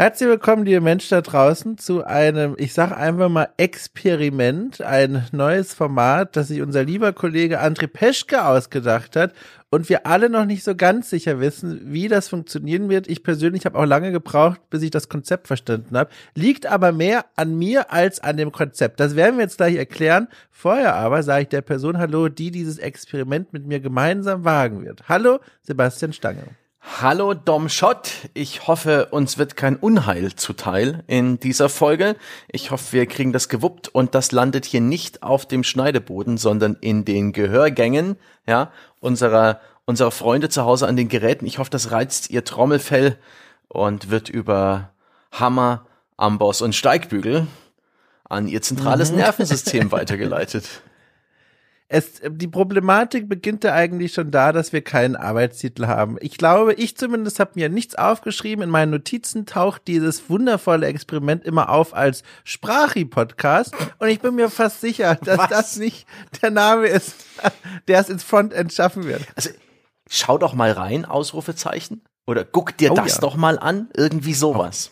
[0.00, 5.74] Herzlich willkommen, liebe Menschen da draußen, zu einem, ich sag einfach mal, Experiment, ein neues
[5.74, 9.32] Format, das sich unser lieber Kollege André Peschke ausgedacht hat
[9.70, 13.08] und wir alle noch nicht so ganz sicher wissen, wie das funktionieren wird.
[13.08, 16.10] Ich persönlich habe auch lange gebraucht, bis ich das Konzept verstanden habe.
[16.36, 19.00] Liegt aber mehr an mir als an dem Konzept.
[19.00, 20.28] Das werden wir jetzt gleich erklären.
[20.52, 25.08] Vorher aber sage ich der Person Hallo, die dieses Experiment mit mir gemeinsam wagen wird.
[25.08, 26.44] Hallo, Sebastian Stange.
[26.96, 32.16] Hallo Dom Schott, ich hoffe, uns wird kein Unheil zuteil in dieser Folge.
[32.50, 36.76] Ich hoffe, wir kriegen das gewuppt und das landet hier nicht auf dem Schneideboden, sondern
[36.80, 41.46] in den Gehörgängen, ja, unserer, unserer Freunde zu Hause an den Geräten.
[41.46, 43.16] Ich hoffe, das reizt ihr Trommelfell
[43.68, 44.90] und wird über
[45.30, 45.86] Hammer,
[46.16, 47.46] Amboss und Steigbügel
[48.28, 49.18] an ihr zentrales mhm.
[49.18, 50.82] Nervensystem weitergeleitet
[51.90, 56.18] es, die Problematik beginnt ja eigentlich schon da, dass wir keinen Arbeitstitel haben.
[56.20, 58.62] Ich glaube, ich zumindest habe mir nichts aufgeschrieben.
[58.62, 63.74] In meinen Notizen taucht dieses wundervolle Experiment immer auf als Sprachi-Podcast.
[63.98, 65.48] Und ich bin mir fast sicher, dass Was?
[65.48, 66.06] das nicht
[66.42, 67.14] der Name ist,
[67.88, 69.22] der es ins Frontend schaffen wird.
[69.34, 69.50] Also,
[70.10, 72.02] schau doch mal rein, Ausrufezeichen.
[72.26, 73.20] Oder guck dir oh, das ja.
[73.22, 73.88] doch mal an.
[73.96, 74.90] Irgendwie sowas.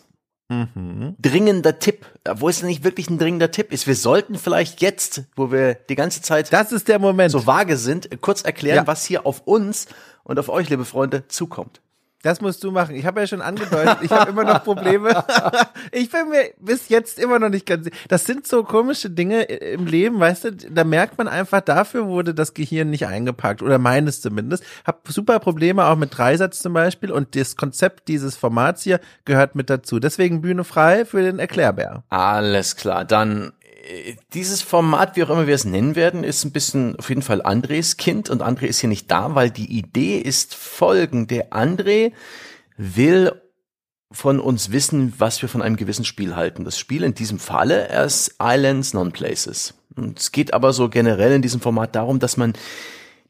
[0.49, 1.15] Mhm.
[1.19, 3.85] Dringender Tipp, wo es nicht wirklich ein dringender Tipp ist.
[3.85, 7.75] Wir sollten vielleicht jetzt, wo wir die ganze Zeit das ist der Moment so vage
[7.75, 8.87] sind, kurz erklären, ja.
[8.87, 9.87] was hier auf uns
[10.23, 11.81] und auf euch, liebe Freunde, zukommt.
[12.27, 12.93] Das musst du machen.
[12.93, 15.23] Ich habe ja schon angedeutet, ich habe immer noch Probleme.
[15.93, 17.95] ich bin mir bis jetzt immer noch nicht ganz sicher.
[18.09, 22.33] Das sind so komische Dinge im Leben, weißt du, da merkt man einfach, dafür wurde
[22.33, 24.65] das Gehirn nicht eingepackt oder meines zumindest.
[24.83, 29.55] Hab super Probleme auch mit Dreisatz zum Beispiel und das Konzept dieses Formats hier gehört
[29.55, 29.97] mit dazu.
[29.97, 32.03] Deswegen Bühne frei für den Erklärbär.
[32.09, 33.53] Alles klar, dann
[34.33, 37.41] dieses Format, wie auch immer wir es nennen werden, ist ein bisschen auf jeden Fall
[37.41, 41.51] Andres Kind und André ist hier nicht da, weil die Idee ist folgende.
[41.51, 42.11] André
[42.77, 43.33] will
[44.11, 46.63] von uns wissen, was wir von einem gewissen Spiel halten.
[46.63, 49.73] Das Spiel in diesem Falle ist Islands Non-Places.
[49.95, 52.53] Und es geht aber so generell in diesem Format darum, dass man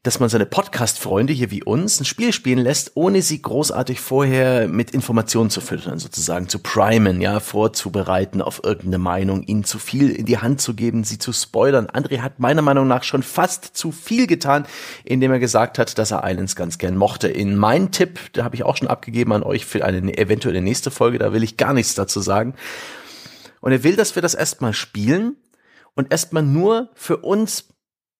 [0.02, 4.68] dass man seine Podcast-Freunde hier wie uns ein Spiel spielen lässt, ohne sie großartig vorher
[4.68, 10.10] mit Informationen zu füttern, sozusagen zu primen, ja, vorzubereiten auf irgendeine Meinung, ihnen zu viel
[10.10, 11.88] in die Hand zu geben, sie zu spoilern.
[11.88, 14.66] André hat meiner Meinung nach schon fast zu viel getan,
[15.04, 17.28] indem er gesagt hat, dass er Islands ganz gern mochte.
[17.28, 20.90] In meinen Tipp, da habe ich auch schon abgegeben an euch für eine eventuelle nächste
[20.92, 22.54] Folge, da will ich gar nichts dazu sagen.
[23.60, 25.36] Und er will, dass wir das erstmal spielen
[25.94, 27.64] und erstmal nur für uns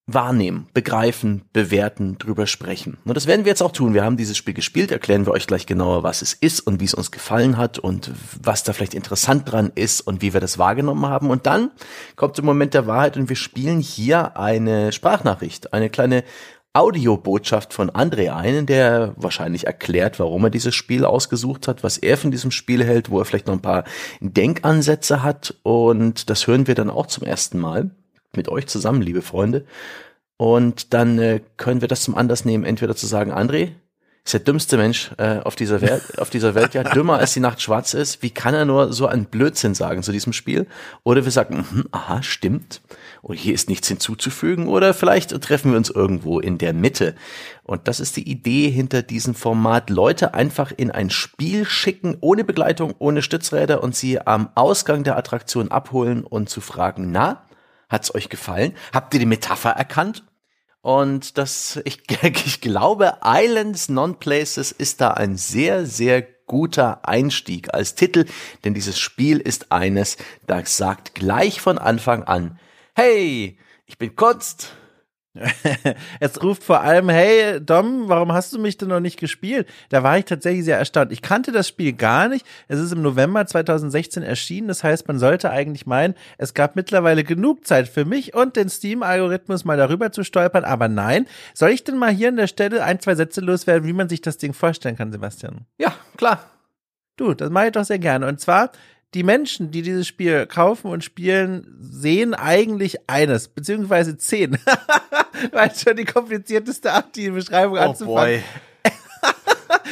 [0.09, 2.97] wahrnehmen, begreifen, bewerten, drüber sprechen.
[3.05, 3.93] Und das werden wir jetzt auch tun.
[3.93, 6.87] Wir haben dieses Spiel gespielt, erklären wir euch gleich genauer, was es ist und wie
[6.87, 8.11] es uns gefallen hat und
[8.43, 11.29] was da vielleicht interessant dran ist und wie wir das wahrgenommen haben.
[11.29, 11.71] Und dann
[12.17, 16.25] kommt der Moment der Wahrheit und wir spielen hier eine Sprachnachricht, eine kleine
[16.73, 22.17] Audiobotschaft von André ein, der wahrscheinlich erklärt, warum er dieses Spiel ausgesucht hat, was er
[22.17, 23.85] von diesem Spiel hält, wo er vielleicht noch ein paar
[24.21, 27.91] Denkansätze hat und das hören wir dann auch zum ersten Mal
[28.39, 29.67] mit euch zusammen, liebe Freunde.
[30.39, 33.73] Und dann äh, können wir das zum Anlass nehmen, entweder zu sagen, André
[34.29, 37.41] ist der dümmste Mensch äh, auf dieser Welt, auf dieser Welt, ja, dümmer als die
[37.41, 38.23] Nacht schwarz ist.
[38.23, 40.67] Wie kann er nur so einen Blödsinn sagen zu diesem Spiel?
[41.03, 42.83] Oder wir sagen, mh, aha, stimmt.
[43.23, 44.69] Und hier ist nichts hinzuzufügen.
[44.69, 47.15] Oder vielleicht treffen wir uns irgendwo in der Mitte.
[47.65, 49.89] Und das ist die Idee hinter diesem Format.
[49.89, 55.17] Leute einfach in ein Spiel schicken, ohne Begleitung, ohne Stützräder und sie am Ausgang der
[55.17, 57.48] Attraktion abholen und zu fragen, na,
[57.89, 58.75] Hat's euch gefallen?
[58.93, 60.25] Habt ihr die Metapher erkannt?
[60.81, 67.95] Und das, ich, ich glaube, Islands Non-Places ist da ein sehr, sehr guter Einstieg als
[67.95, 68.25] Titel,
[68.65, 70.17] denn dieses Spiel ist eines,
[70.47, 72.59] das sagt gleich von Anfang an,
[72.95, 74.73] hey, ich bin Kunst,
[76.21, 79.69] es ruft vor allem, hey Dom, warum hast du mich denn noch nicht gespielt?
[79.89, 81.13] Da war ich tatsächlich sehr erstaunt.
[81.13, 82.47] Ich kannte das Spiel gar nicht.
[82.69, 84.69] Es ist im November 2016 erschienen.
[84.69, 88.69] Das heißt, man sollte eigentlich meinen, es gab mittlerweile genug Zeit für mich und den
[88.69, 90.65] Steam-Algorithmus mal darüber zu stolpern.
[90.65, 93.93] Aber nein, soll ich denn mal hier an der Stelle ein, zwei Sätze loswerden, wie
[93.93, 95.67] man sich das Ding vorstellen kann, Sebastian?
[95.79, 96.41] Ja, klar.
[97.17, 98.27] Du, das mache ich doch sehr gerne.
[98.29, 98.71] Und zwar
[99.15, 104.59] die Menschen, die dieses Spiel kaufen und spielen, sehen eigentlich eines, beziehungsweise zehn.
[105.53, 108.43] Weil schon die komplizierteste Art, die Beschreibung oh anzufangen.
[108.43, 108.43] Boy.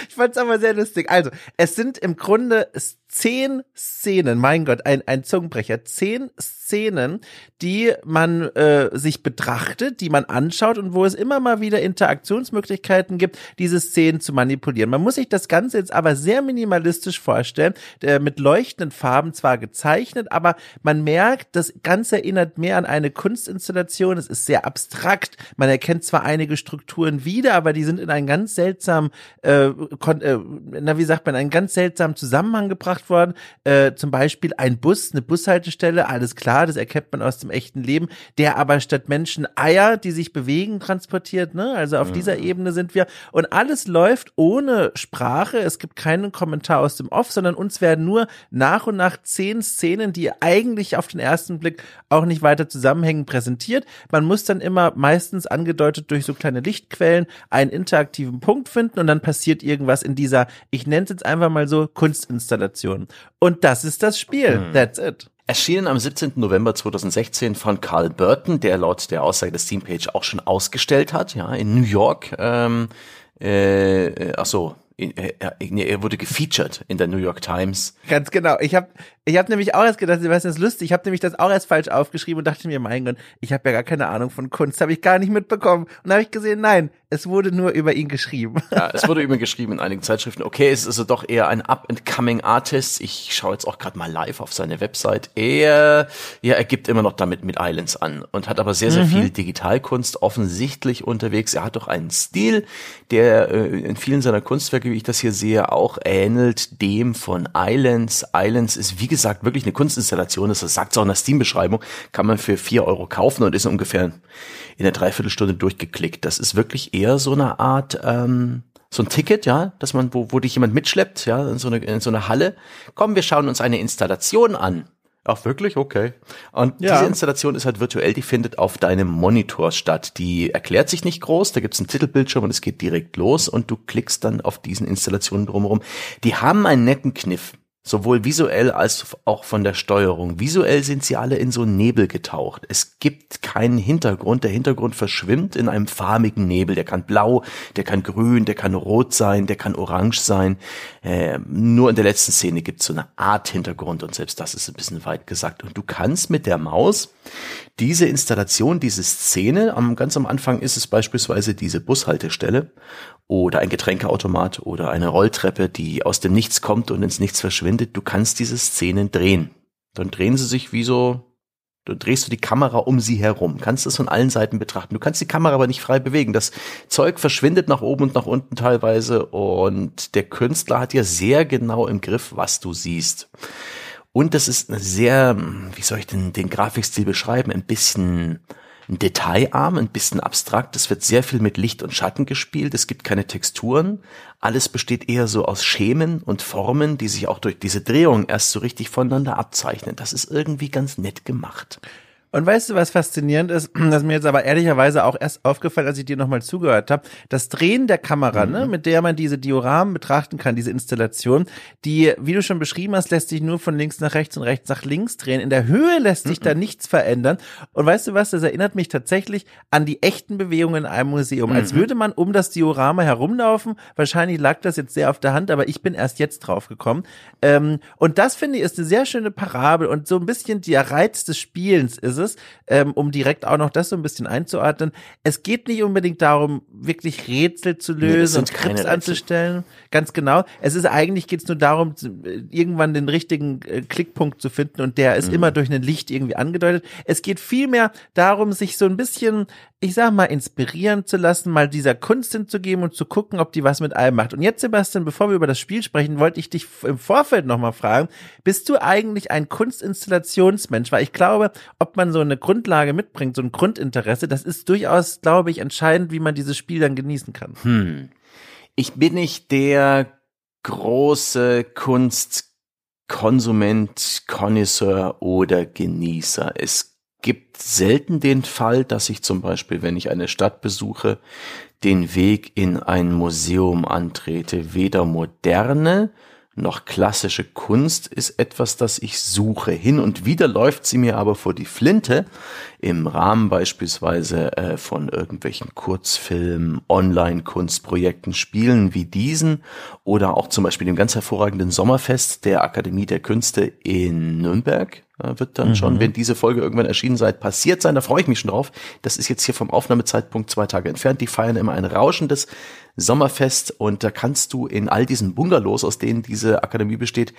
[0.08, 1.10] ich fand's aber sehr lustig.
[1.10, 2.68] Also, es sind im Grunde
[3.16, 7.20] zehn Szenen, mein Gott, ein, ein Zungenbrecher, zehn Szenen,
[7.62, 13.16] die man äh, sich betrachtet, die man anschaut und wo es immer mal wieder Interaktionsmöglichkeiten
[13.16, 14.90] gibt, diese Szenen zu manipulieren.
[14.90, 17.72] Man muss sich das Ganze jetzt aber sehr minimalistisch vorstellen,
[18.02, 23.10] äh, mit leuchtenden Farben zwar gezeichnet, aber man merkt, das Ganze erinnert mehr an eine
[23.10, 24.18] Kunstinstallation.
[24.18, 25.38] Es ist sehr abstrakt.
[25.56, 29.10] Man erkennt zwar einige Strukturen wieder, aber die sind in einen ganz seltsamen,
[29.40, 30.38] äh, äh,
[30.70, 33.34] na wie sagt man, einen ganz seltsamen Zusammenhang gebracht gemacht worden.
[33.64, 37.82] Äh, zum Beispiel ein Bus, eine Bushaltestelle, alles klar, das erkennt man aus dem echten
[37.82, 38.08] Leben,
[38.38, 41.54] der aber statt Menschen Eier, die sich bewegen, transportiert.
[41.54, 41.74] Ne?
[41.74, 42.14] Also auf mhm.
[42.14, 43.06] dieser Ebene sind wir.
[43.32, 45.58] Und alles läuft ohne Sprache.
[45.58, 49.62] Es gibt keinen Kommentar aus dem Off, sondern uns werden nur nach und nach zehn
[49.62, 53.84] Szenen, die eigentlich auf den ersten Blick auch nicht weiter zusammenhängen, präsentiert.
[54.10, 59.06] Man muss dann immer meistens angedeutet durch so kleine Lichtquellen einen interaktiven Punkt finden und
[59.06, 62.85] dann passiert irgendwas in dieser, ich nenne es jetzt einfach mal so, Kunstinstallation.
[63.38, 64.66] Und das ist das Spiel.
[64.66, 64.72] Hm.
[64.72, 65.30] That's it.
[65.48, 66.32] Erschienen am 17.
[66.36, 71.36] November 2016 von Carl Burton, der laut der Aussage des Steampage auch schon ausgestellt hat,
[71.36, 72.34] ja, in New York.
[72.38, 72.88] Ähm,
[73.40, 77.94] äh, ach so, er, er wurde gefeatured in der New York Times.
[78.08, 78.58] Ganz genau.
[78.60, 78.88] Ich habe
[79.28, 80.86] ich hab nämlich auch erst gedacht, was ist lustig?
[80.86, 83.68] Ich habe nämlich das auch erst falsch aufgeschrieben und dachte mir, mein Gott, ich habe
[83.68, 85.86] ja gar keine Ahnung von Kunst, habe ich gar nicht mitbekommen.
[86.04, 88.62] Und habe ich gesehen, nein, es wurde nur über ihn geschrieben.
[88.70, 90.44] Ja, es wurde über ihn geschrieben in einigen Zeitschriften.
[90.44, 93.00] Okay, es ist also doch eher ein up-and-coming Artist.
[93.00, 95.30] Ich schaue jetzt auch gerade mal live auf seine Website.
[95.34, 96.06] Er,
[96.40, 99.08] ja, er gibt immer noch damit mit Islands an und hat aber sehr, sehr mhm.
[99.08, 101.54] viel Digitalkunst offensichtlich unterwegs.
[101.54, 102.64] Er hat doch einen Stil,
[103.10, 107.48] der äh, in vielen seiner Kunstwerke, wie ich das hier sehe, auch ähnelt dem von
[107.56, 108.24] Islands.
[108.34, 110.48] Islands ist, wie gesagt, wirklich eine Kunstinstallation.
[110.48, 111.80] Das sagt es auch in der Steam-Beschreibung.
[112.12, 114.12] Kann man für vier Euro kaufen und ist ungefähr
[114.76, 116.24] in der Dreiviertelstunde durchgeklickt.
[116.24, 120.28] Das ist wirklich eher so eine Art, ähm, so ein Ticket, ja, dass man, wo,
[120.30, 122.56] wo dich jemand mitschleppt, ja, in so eine, in so eine Halle.
[122.94, 124.88] Komm, wir schauen uns eine Installation an.
[125.28, 125.76] Ach, wirklich?
[125.76, 126.12] Okay.
[126.52, 126.94] Und ja.
[126.94, 130.18] diese Installation ist halt virtuell, die findet auf deinem Monitor statt.
[130.18, 133.68] Die erklärt sich nicht groß, da gibt's einen Titelbildschirm und es geht direkt los und
[133.70, 135.82] du klickst dann auf diesen Installationen drumherum.
[136.22, 137.54] Die haben einen netten Kniff
[137.86, 140.40] sowohl visuell als auch von der Steuerung.
[140.40, 142.66] Visuell sind sie alle in so Nebel getaucht.
[142.68, 144.42] Es gibt keinen Hintergrund.
[144.42, 146.74] Der Hintergrund verschwimmt in einem farbigen Nebel.
[146.74, 147.44] Der kann blau,
[147.76, 150.58] der kann grün, der kann rot sein, der kann orange sein.
[151.02, 154.54] Äh, nur in der letzten Szene gibt es so eine Art Hintergrund und selbst das
[154.54, 155.62] ist ein bisschen weit gesagt.
[155.62, 157.14] Und du kannst mit der Maus
[157.78, 162.72] diese Installation, diese Szene, am, ganz am Anfang ist es beispielsweise diese Bushaltestelle
[163.26, 167.94] oder ein Getränkeautomat oder eine Rolltreppe, die aus dem Nichts kommt und ins Nichts verschwindet.
[167.94, 169.50] Du kannst diese Szenen drehen.
[169.92, 171.34] Dann drehen sie sich wie so,
[171.84, 174.94] du drehst du die Kamera um sie herum, kannst es von allen Seiten betrachten.
[174.94, 176.32] Du kannst die Kamera aber nicht frei bewegen.
[176.32, 176.52] Das
[176.88, 181.86] Zeug verschwindet nach oben und nach unten teilweise und der Künstler hat ja sehr genau
[181.86, 183.28] im Griff, was du siehst.
[184.16, 185.36] Und das ist eine sehr,
[185.74, 188.38] wie soll ich denn den Grafikstil beschreiben, ein bisschen
[188.88, 190.74] detailarm, ein bisschen abstrakt.
[190.74, 192.72] Es wird sehr viel mit Licht und Schatten gespielt.
[192.72, 194.00] Es gibt keine Texturen.
[194.40, 198.52] Alles besteht eher so aus Schemen und Formen, die sich auch durch diese Drehung erst
[198.52, 199.96] so richtig voneinander abzeichnen.
[199.96, 201.78] Das ist irgendwie ganz nett gemacht.
[202.36, 205.96] Und weißt du, was faszinierend ist, das mir jetzt aber ehrlicherweise auch erst aufgefallen, als
[205.96, 208.64] ich dir nochmal zugehört habe, das Drehen der Kamera, ne, mhm.
[208.64, 211.46] ne, mit der man diese Dioramen betrachten kann, diese Installation,
[211.86, 214.68] die, wie du schon beschrieben hast, lässt sich nur von links nach rechts und rechts
[214.68, 215.40] nach links drehen.
[215.40, 216.44] In der Höhe lässt sich mhm.
[216.44, 217.38] da nichts verändern.
[217.72, 221.48] Und weißt du was, das erinnert mich tatsächlich an die echten Bewegungen in einem Museum,
[221.48, 221.56] mhm.
[221.56, 223.76] als würde man um das Diorama herumlaufen.
[223.94, 227.04] Wahrscheinlich lag das jetzt sehr auf der Hand, aber ich bin erst jetzt drauf gekommen.
[227.40, 230.90] Ähm, und das finde ich ist eine sehr schöne Parabel und so ein bisschen der
[230.90, 234.26] Reiz des Spielens ist es, ist, ähm, um direkt auch noch das so ein bisschen
[234.26, 234.92] einzuordnen.
[235.22, 239.64] Es geht nicht unbedingt darum, wirklich Rätsel zu lösen nee, und Skripts anzustellen.
[239.90, 240.44] Ganz genau.
[240.60, 241.94] Es ist eigentlich geht es nur darum,
[242.50, 245.34] irgendwann den richtigen äh, Klickpunkt zu finden und der ist mhm.
[245.34, 246.84] immer durch ein Licht irgendwie angedeutet.
[247.04, 249.46] Es geht vielmehr darum, sich so ein bisschen
[249.80, 253.62] ich sag mal, inspirieren zu lassen, mal dieser Kunst hinzugeben und zu gucken, ob die
[253.62, 254.32] was mit allem macht.
[254.32, 257.74] Und jetzt, Sebastian, bevor wir über das Spiel sprechen, wollte ich dich im Vorfeld nochmal
[257.74, 258.08] fragen,
[258.42, 260.90] bist du eigentlich ein Kunstinstallationsmensch?
[260.92, 265.20] Weil ich glaube, ob man so eine Grundlage mitbringt, so ein Grundinteresse, das ist durchaus,
[265.20, 267.52] glaube ich, entscheidend, wie man dieses Spiel dann genießen kann.
[267.60, 268.08] Hm.
[268.76, 270.06] Ich bin nicht der
[270.62, 276.54] große Kunstkonsument, Connoisseur oder Genießer.
[276.56, 276.95] Es
[277.26, 281.18] gibt selten den Fall, dass ich zum Beispiel, wenn ich eine Stadt besuche,
[281.82, 284.74] den Weg in ein Museum antrete.
[284.74, 286.10] Weder moderne
[286.54, 289.72] noch klassische Kunst ist etwas, das ich suche.
[289.72, 292.26] Hin und wieder läuft sie mir aber vor die Flinte,
[292.86, 299.64] im Rahmen beispielsweise äh, von irgendwelchen Kurzfilmen, Online-Kunstprojekten, Spielen wie diesen
[300.04, 305.02] oder auch zum Beispiel dem ganz hervorragenden Sommerfest der Akademie der Künste in Nürnberg.
[305.20, 305.74] Äh, wird dann mhm.
[305.74, 307.96] schon, wenn diese Folge irgendwann erschienen seid, passiert sein.
[307.96, 308.70] Da freue ich mich schon drauf.
[309.02, 311.20] Das ist jetzt hier vom Aufnahmezeitpunkt zwei Tage entfernt.
[311.20, 312.46] Die feiern immer ein rauschendes
[312.94, 317.34] Sommerfest und da kannst du in all diesen Bungalows, aus denen diese Akademie besteht,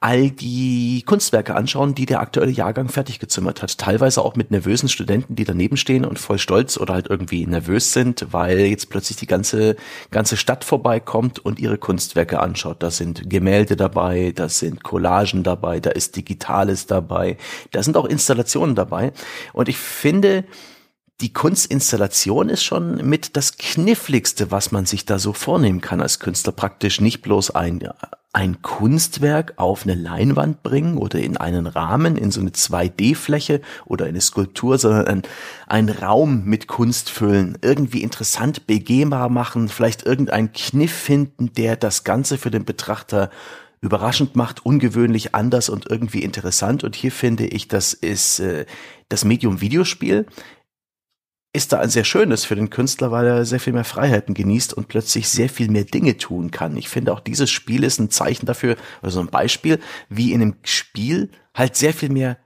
[0.00, 3.78] all die Kunstwerke anschauen, die der aktuelle Jahrgang fertig gezimmert hat.
[3.78, 7.92] Teilweise auch mit nervösen Studenten, die daneben stehen und voll stolz oder halt irgendwie nervös
[7.92, 9.74] sind, weil jetzt plötzlich die ganze,
[10.12, 12.80] ganze Stadt vorbeikommt und ihre Kunstwerke anschaut.
[12.82, 17.36] Da sind Gemälde dabei, da sind Collagen dabei, da ist Digitales dabei,
[17.72, 19.12] da sind auch Installationen dabei.
[19.52, 20.44] Und ich finde,
[21.20, 26.20] die Kunstinstallation ist schon mit das kniffligste, was man sich da so vornehmen kann als
[26.20, 26.52] Künstler.
[26.52, 27.80] Praktisch nicht bloß ein,
[28.38, 34.06] ein Kunstwerk auf eine Leinwand bringen oder in einen Rahmen, in so eine 2D-Fläche oder
[34.06, 35.22] eine Skulptur, sondern ein,
[35.66, 42.04] ein Raum mit Kunst füllen, irgendwie interessant begehbar machen, vielleicht irgendeinen Kniff finden, der das
[42.04, 43.30] Ganze für den Betrachter
[43.80, 46.84] überraschend macht, ungewöhnlich, anders und irgendwie interessant.
[46.84, 48.66] Und hier finde ich, das ist äh,
[49.08, 50.26] das Medium Videospiel
[51.58, 54.72] ist da ein sehr schönes für den Künstler, weil er sehr viel mehr Freiheiten genießt
[54.72, 56.76] und plötzlich sehr viel mehr Dinge tun kann.
[56.76, 60.54] Ich finde auch dieses Spiel ist ein Zeichen dafür, also ein Beispiel, wie in einem
[60.62, 62.38] Spiel halt sehr viel mehr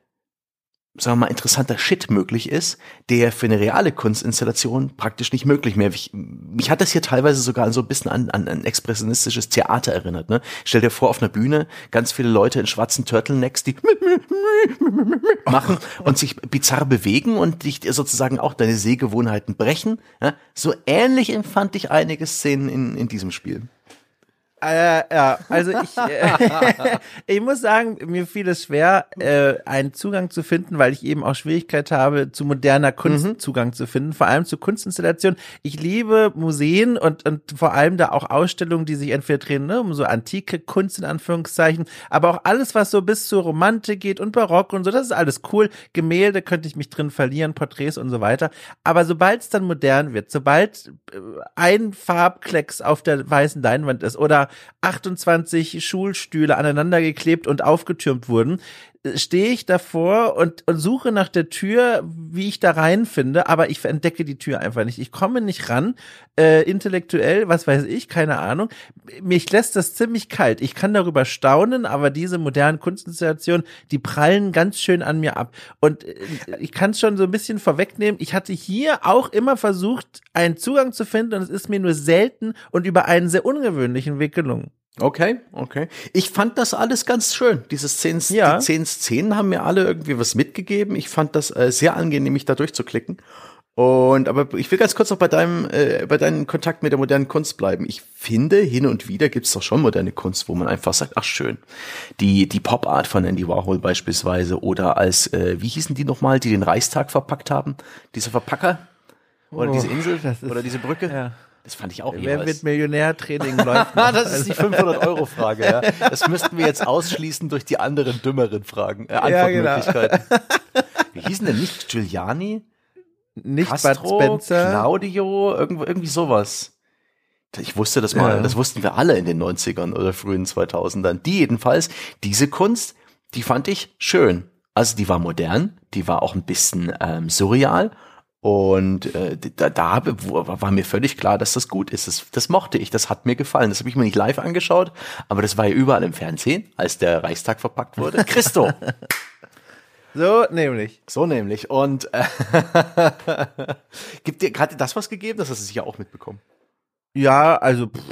[0.99, 2.77] sagen wir mal, interessanter Shit möglich ist,
[3.09, 5.89] der für eine reale Kunstinstallation praktisch nicht möglich mehr.
[5.89, 9.93] Ich, mich hat das hier teilweise sogar so ein bisschen an, an ein expressionistisches Theater
[9.93, 10.29] erinnert.
[10.29, 10.43] Ne?
[10.65, 13.75] Stell dir vor, auf einer Bühne ganz viele Leute in schwarzen Turtlenecks, die
[15.47, 19.99] machen und sich bizarr bewegen und dich sozusagen auch deine Sehgewohnheiten brechen.
[20.21, 20.35] Ja?
[20.55, 23.63] So ähnlich empfand ich einige Szenen in, in diesem Spiel.
[24.63, 30.31] Äh, ja, also ich, äh, ich muss sagen, mir fiel es schwer, äh, einen Zugang
[30.31, 33.39] zu finden, weil ich eben auch Schwierigkeit habe, zu moderner Kunst mhm.
[33.41, 35.37] Zugang zu finden, vor allem zu Kunstinstallationen.
[35.63, 39.81] Ich liebe Museen und, und vor allem da auch Ausstellungen, die sich entweder drehen, ne,
[39.81, 44.21] um so antike Kunst in Anführungszeichen, aber auch alles, was so bis zur Romantik geht
[44.21, 45.71] und Barock und so, das ist alles cool.
[45.93, 48.51] Gemälde könnte ich mich drin verlieren, Porträts und so weiter.
[48.85, 51.19] Aber sobald es dann modern wird, sobald äh,
[51.57, 54.49] ein Farbklecks auf der weißen Leinwand ist oder
[54.81, 58.61] 28 Schulstühle aneinander geklebt und aufgetürmt wurden,
[59.17, 63.85] stehe ich davor und, und suche nach der Tür, wie ich da reinfinde, aber ich
[63.85, 65.01] entdecke die Tür einfach nicht.
[65.01, 65.97] Ich komme nicht ran,
[66.39, 68.69] äh, intellektuell, was weiß ich, keine Ahnung.
[69.21, 70.61] Mich lässt das ziemlich kalt.
[70.61, 75.53] Ich kann darüber staunen, aber diese modernen Kunstinstallationen, die prallen ganz schön an mir ab.
[75.81, 76.15] Und äh,
[76.61, 78.21] ich kann es schon so ein bisschen vorwegnehmen.
[78.21, 81.95] Ich hatte hier auch immer versucht, einen Zugang zu finden und es ist mir nur
[81.95, 84.71] selten und über einen sehr ungewöhnlichen Weg gelungen.
[85.01, 85.89] Okay, okay.
[86.13, 87.65] Ich fand das alles ganz schön.
[87.71, 88.59] Diese zehn, ja.
[88.59, 90.97] die zehn Szenen haben mir alle irgendwie was mitgegeben.
[90.97, 93.17] Ich fand das äh, sehr angenehm, mich da durchzuklicken.
[93.75, 96.99] Und aber ich will ganz kurz noch bei deinem äh, bei deinem Kontakt mit der
[96.99, 97.87] modernen Kunst bleiben.
[97.89, 101.13] Ich finde hin und wieder gibt es doch schon moderne Kunst, wo man einfach sagt,
[101.17, 101.57] ach schön,
[102.21, 106.39] die die Pop Art von Andy Warhol beispielsweise oder als äh, wie hießen die nochmal,
[106.39, 107.77] die den Reichstag verpackt haben,
[108.15, 108.89] diese Verpacker
[109.51, 110.21] oder oh, diese Insel
[110.51, 111.07] oder diese Brücke.
[111.07, 111.33] Ja.
[111.65, 112.47] Das fand ich auch Wer jeweils.
[112.47, 115.65] wird Millionär-Training läuft Das ist die 500-Euro-Frage.
[115.65, 115.81] Ja.
[116.11, 120.25] Das müssten wir jetzt ausschließen durch die anderen dümmeren Fragen, äh, Antwortmöglichkeiten.
[120.29, 120.39] Ja,
[120.73, 120.87] genau.
[121.13, 122.65] Wie hießen denn nicht Giuliani?
[123.35, 124.71] Nicht Castro, Bud Spencer.
[124.71, 126.73] Claudio, irgendwo, irgendwie sowas.
[127.59, 128.43] Ich wusste das mal, ja.
[128.43, 131.23] das wussten wir alle in den 90ern oder frühen 2000ern.
[131.23, 131.91] Die jedenfalls,
[132.25, 132.95] diese Kunst,
[133.35, 134.51] die fand ich schön.
[134.75, 137.91] Also die war modern, die war auch ein bisschen ähm, surreal
[138.43, 142.09] und äh, da, da war mir völlig klar, dass das gut ist.
[142.09, 143.71] Das, das mochte ich, das hat mir gefallen.
[143.71, 144.91] Das habe ich mir nicht live angeschaut,
[145.29, 148.25] aber das war ja überall im Fernsehen, als der Reichstag verpackt wurde.
[148.25, 148.73] Christo.
[150.13, 151.03] So nämlich.
[151.09, 151.71] So nämlich.
[151.71, 152.25] Und äh,
[154.25, 155.39] gibt dir gerade das was gegeben?
[155.39, 156.41] Das hast du sicher auch mitbekommen.
[157.15, 158.03] Ja, also pff,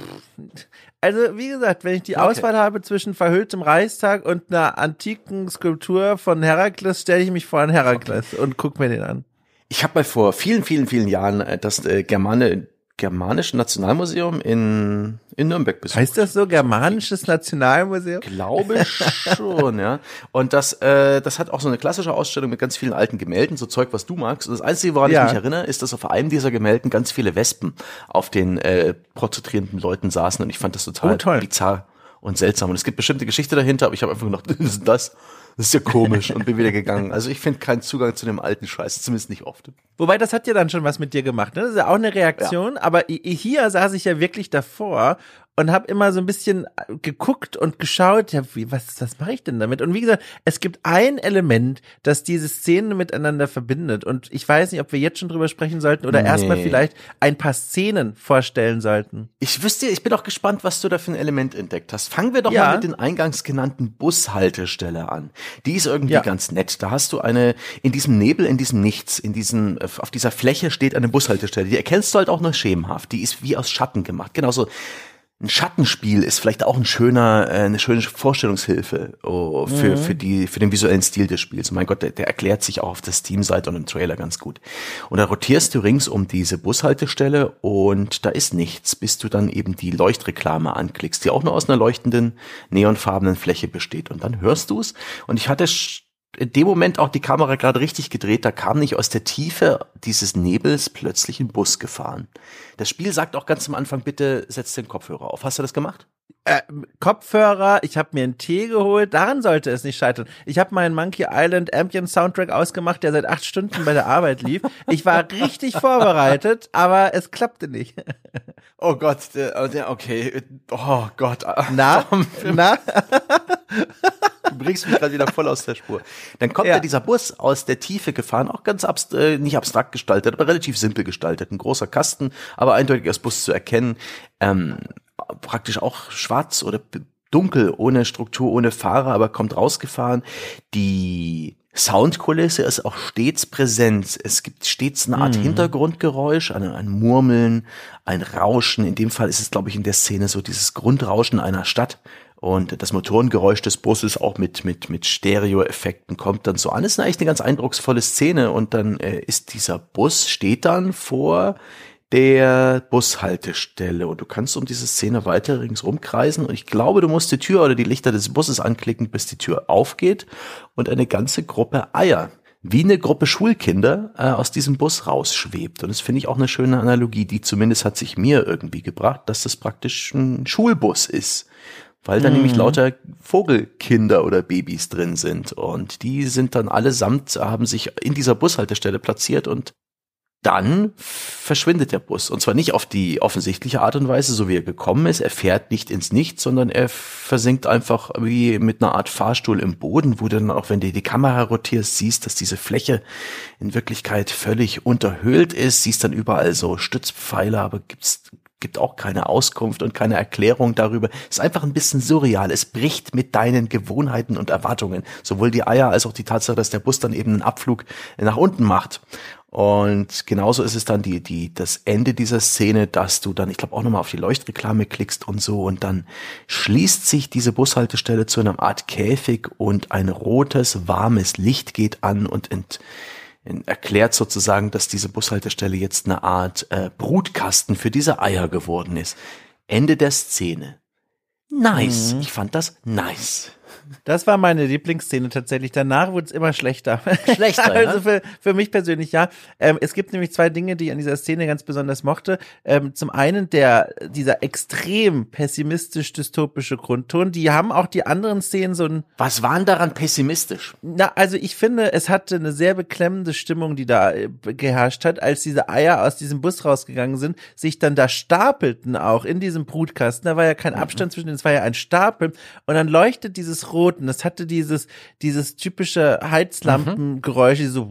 [1.01, 2.25] also wie gesagt, wenn ich die okay.
[2.25, 7.63] Auswahl habe zwischen verhülltem Reichstag und einer antiken Skulptur von Herakles, stelle ich mich vor
[7.63, 8.43] an Herakles okay.
[8.43, 9.25] und guck mir den an.
[9.73, 15.21] Ich habe mal vor vielen, vielen, vielen Jahren äh, das äh, Germane, Germanische Nationalmuseum in,
[15.37, 15.97] in Nürnberg besucht.
[15.97, 18.21] Heißt das so, Germanisches Nationalmuseum?
[18.21, 20.01] Glaube schon, ja.
[20.33, 23.57] Und das, äh, das hat auch so eine klassische Ausstellung mit ganz vielen alten Gemälden,
[23.57, 24.49] so Zeug, was du magst.
[24.49, 25.25] Und das Einzige, woran ja.
[25.25, 27.75] ich mich erinnere, ist, dass auf einem dieser Gemälden ganz viele Wespen
[28.09, 30.43] auf den äh, porträtierenden Leuten saßen.
[30.43, 31.87] Und ich fand das total oh, bizarr
[32.21, 32.71] und seltsam.
[32.71, 35.17] Und es gibt bestimmte Geschichte dahinter, aber ich habe einfach gedacht, das ist das.
[35.61, 37.13] Das ist ja komisch und bin wieder gegangen.
[37.13, 39.71] Also ich finde keinen Zugang zu dem alten Scheiß, zumindest nicht oft.
[39.99, 41.55] Wobei, das hat ja dann schon was mit dir gemacht.
[41.55, 41.61] Ne?
[41.61, 42.83] Das ist ja auch eine Reaktion, ja.
[42.83, 45.19] aber hier saß ich ja wirklich davor
[45.61, 49.33] und habe immer so ein bisschen äh, geguckt und geschaut, ja, wie, was, was mache
[49.33, 49.83] ich denn damit?
[49.83, 54.05] Und wie gesagt, es gibt ein Element, das diese Szenen miteinander verbindet.
[54.05, 56.29] Und ich weiß nicht, ob wir jetzt schon drüber sprechen sollten oder nee.
[56.29, 59.29] erstmal vielleicht ein paar Szenen vorstellen sollten.
[59.39, 62.09] Ich wüsste, ich bin auch gespannt, was du da für ein Element entdeckt hast.
[62.09, 62.65] Fangen wir doch ja.
[62.65, 65.31] mal mit den eingangs genannten Bushaltestelle an.
[65.67, 66.23] Die ist irgendwie ja.
[66.23, 66.83] ganz nett.
[66.83, 70.71] Da hast du eine, in diesem Nebel, in diesem Nichts, in diesem, auf dieser Fläche
[70.71, 71.69] steht eine Bushaltestelle.
[71.69, 73.13] Die erkennst du halt auch nur schemenhaft.
[73.13, 74.33] Die ist wie aus Schatten gemacht.
[74.33, 74.67] Genauso
[75.43, 79.97] ein Schattenspiel ist vielleicht auch ein schöner, äh, eine schöne Vorstellungshilfe oh, für, mhm.
[79.97, 81.71] für, die, für den visuellen Stil des Spiels.
[81.71, 84.39] Und mein Gott, der, der erklärt sich auch auf der Steam-Seite und im Trailer ganz
[84.39, 84.61] gut.
[85.09, 89.49] Und da rotierst du rings um diese Bushaltestelle und da ist nichts, bis du dann
[89.49, 92.35] eben die Leuchtreklame anklickst, die auch nur aus einer leuchtenden,
[92.69, 94.11] neonfarbenen Fläche besteht.
[94.11, 94.93] Und dann hörst du es.
[95.27, 95.67] Und ich hatte
[96.37, 99.87] in dem Moment auch die Kamera gerade richtig gedreht, da kam nicht aus der Tiefe
[100.05, 102.29] dieses Nebels plötzlich ein Bus gefahren.
[102.77, 105.45] Das Spiel sagt auch ganz am Anfang, bitte setz den Kopfhörer auf.
[105.45, 106.07] Hast du das gemacht?
[106.45, 106.63] Äh,
[107.01, 110.27] Kopfhörer, ich habe mir einen Tee geholt, daran sollte es nicht scheitern.
[110.47, 114.41] Ich habe meinen Monkey Island Ambient Soundtrack ausgemacht, der seit acht Stunden bei der Arbeit
[114.43, 114.63] lief.
[114.89, 118.03] Ich war richtig vorbereitet, aber es klappte nicht.
[118.79, 119.19] Oh Gott,
[119.87, 121.45] okay, oh Gott.
[121.73, 122.07] Na,
[122.45, 122.79] na?
[124.51, 126.01] Du bringst mich gerade wieder voll aus der Spur.
[126.39, 126.75] Dann kommt ja.
[126.75, 130.49] ja dieser Bus aus der Tiefe gefahren, auch ganz abst äh, nicht abstrakt gestaltet, aber
[130.49, 131.53] relativ simpel gestaltet.
[131.53, 133.97] Ein großer Kasten, aber eindeutig als Bus zu erkennen.
[134.41, 134.79] Ähm,
[135.41, 136.81] praktisch auch schwarz oder
[137.31, 140.23] dunkel, ohne Struktur, ohne Fahrer, aber kommt rausgefahren.
[140.75, 144.19] Die Soundkulisse ist auch stets präsent.
[144.23, 145.43] Es gibt stets eine Art mhm.
[145.43, 147.67] Hintergrundgeräusch, ein, ein, Murmeln,
[148.05, 148.85] ein Rauschen.
[148.85, 151.99] In dem Fall ist es, glaube ich, in der Szene so dieses Grundrauschen einer Stadt,
[152.41, 156.83] und das Motorengeräusch des Busses auch mit, mit, mit Stereo-Effekten kommt dann so an.
[156.83, 158.51] Das ist eigentlich eine ganz eindrucksvolle Szene.
[158.51, 161.57] Und dann äh, ist dieser Bus, steht dann vor
[162.13, 167.07] der Bushaltestelle und du kannst um diese Szene weiter ringsrum kreisen und ich glaube, du
[167.07, 170.27] musst die Tür oder die Lichter des Busses anklicken, bis die Tür aufgeht
[170.75, 172.33] und eine ganze Gruppe Eier
[172.63, 175.83] wie eine Gruppe Schulkinder äh, aus diesem Bus rausschwebt.
[175.83, 179.23] Und das finde ich auch eine schöne Analogie, die zumindest hat sich mir irgendwie gebracht,
[179.27, 181.47] dass das praktisch ein Schulbus ist
[182.05, 182.37] weil da mhm.
[182.37, 185.53] nämlich lauter Vogelkinder oder Babys drin sind.
[185.53, 189.75] Und die sind dann allesamt, haben sich in dieser Bushaltestelle platziert und
[190.43, 192.31] dann verschwindet der Bus.
[192.31, 195.21] Und zwar nicht auf die offensichtliche Art und Weise, so wie er gekommen ist.
[195.21, 199.77] Er fährt nicht ins Nichts, sondern er versinkt einfach wie mit einer Art Fahrstuhl im
[199.77, 203.03] Boden, wo du dann auch, wenn du die Kamera rotierst, siehst, dass diese Fläche
[203.59, 205.83] in Wirklichkeit völlig unterhöhlt ist.
[205.83, 208.23] Siehst dann überall so Stützpfeiler, aber gibt's
[208.61, 211.09] gibt auch keine Auskunft und keine Erklärung darüber.
[211.29, 212.51] Es ist einfach ein bisschen surreal.
[212.51, 215.03] Es bricht mit deinen Gewohnheiten und Erwartungen.
[215.23, 217.85] Sowohl die Eier als auch die Tatsache, dass der Bus dann eben einen Abflug
[218.19, 219.01] nach unten macht.
[219.51, 223.57] Und genauso ist es dann die, die, das Ende dieser Szene, dass du dann, ich
[223.57, 226.07] glaube, auch nochmal auf die Leuchtreklame klickst und so und dann
[226.47, 232.27] schließt sich diese Bushaltestelle zu einer Art Käfig und ein rotes, warmes Licht geht an
[232.27, 232.79] und ent,
[233.45, 239.17] erklärt sozusagen, dass diese Bushaltestelle jetzt eine Art äh, Brutkasten für diese Eier geworden ist.
[239.67, 240.81] Ende der Szene.
[241.49, 242.15] Nice.
[242.15, 242.21] Mhm.
[242.21, 243.53] Ich fand das nice.
[244.05, 245.73] Das war meine Lieblingsszene tatsächlich.
[245.73, 247.01] Danach wurde es immer schlechter.
[247.35, 247.73] Schlechter.
[247.73, 248.01] also ja?
[248.01, 249.29] für, für mich persönlich ja.
[249.59, 252.39] Ähm, es gibt nämlich zwei Dinge, die ich an dieser Szene ganz besonders mochte.
[252.65, 257.33] Ähm, zum einen der dieser extrem pessimistisch-dystopische Grundton.
[257.33, 259.05] Die haben auch die anderen Szenen so ein.
[259.19, 260.75] Was waren daran pessimistisch?
[260.83, 265.23] Na, also ich finde, es hatte eine sehr beklemmende Stimmung, die da äh, geherrscht hat,
[265.23, 269.65] als diese Eier aus diesem Bus rausgegangen sind, sich dann da stapelten auch in diesem
[269.65, 270.27] Brutkasten.
[270.27, 270.81] Da war ja kein mhm.
[270.81, 272.33] Abstand zwischen, es war ja ein Stapel.
[272.67, 274.07] Und dann leuchtet dieses roten.
[274.07, 274.87] Das hatte dieses,
[275.23, 277.69] dieses typische Heizlampengeräusch, mhm.
[277.69, 277.83] so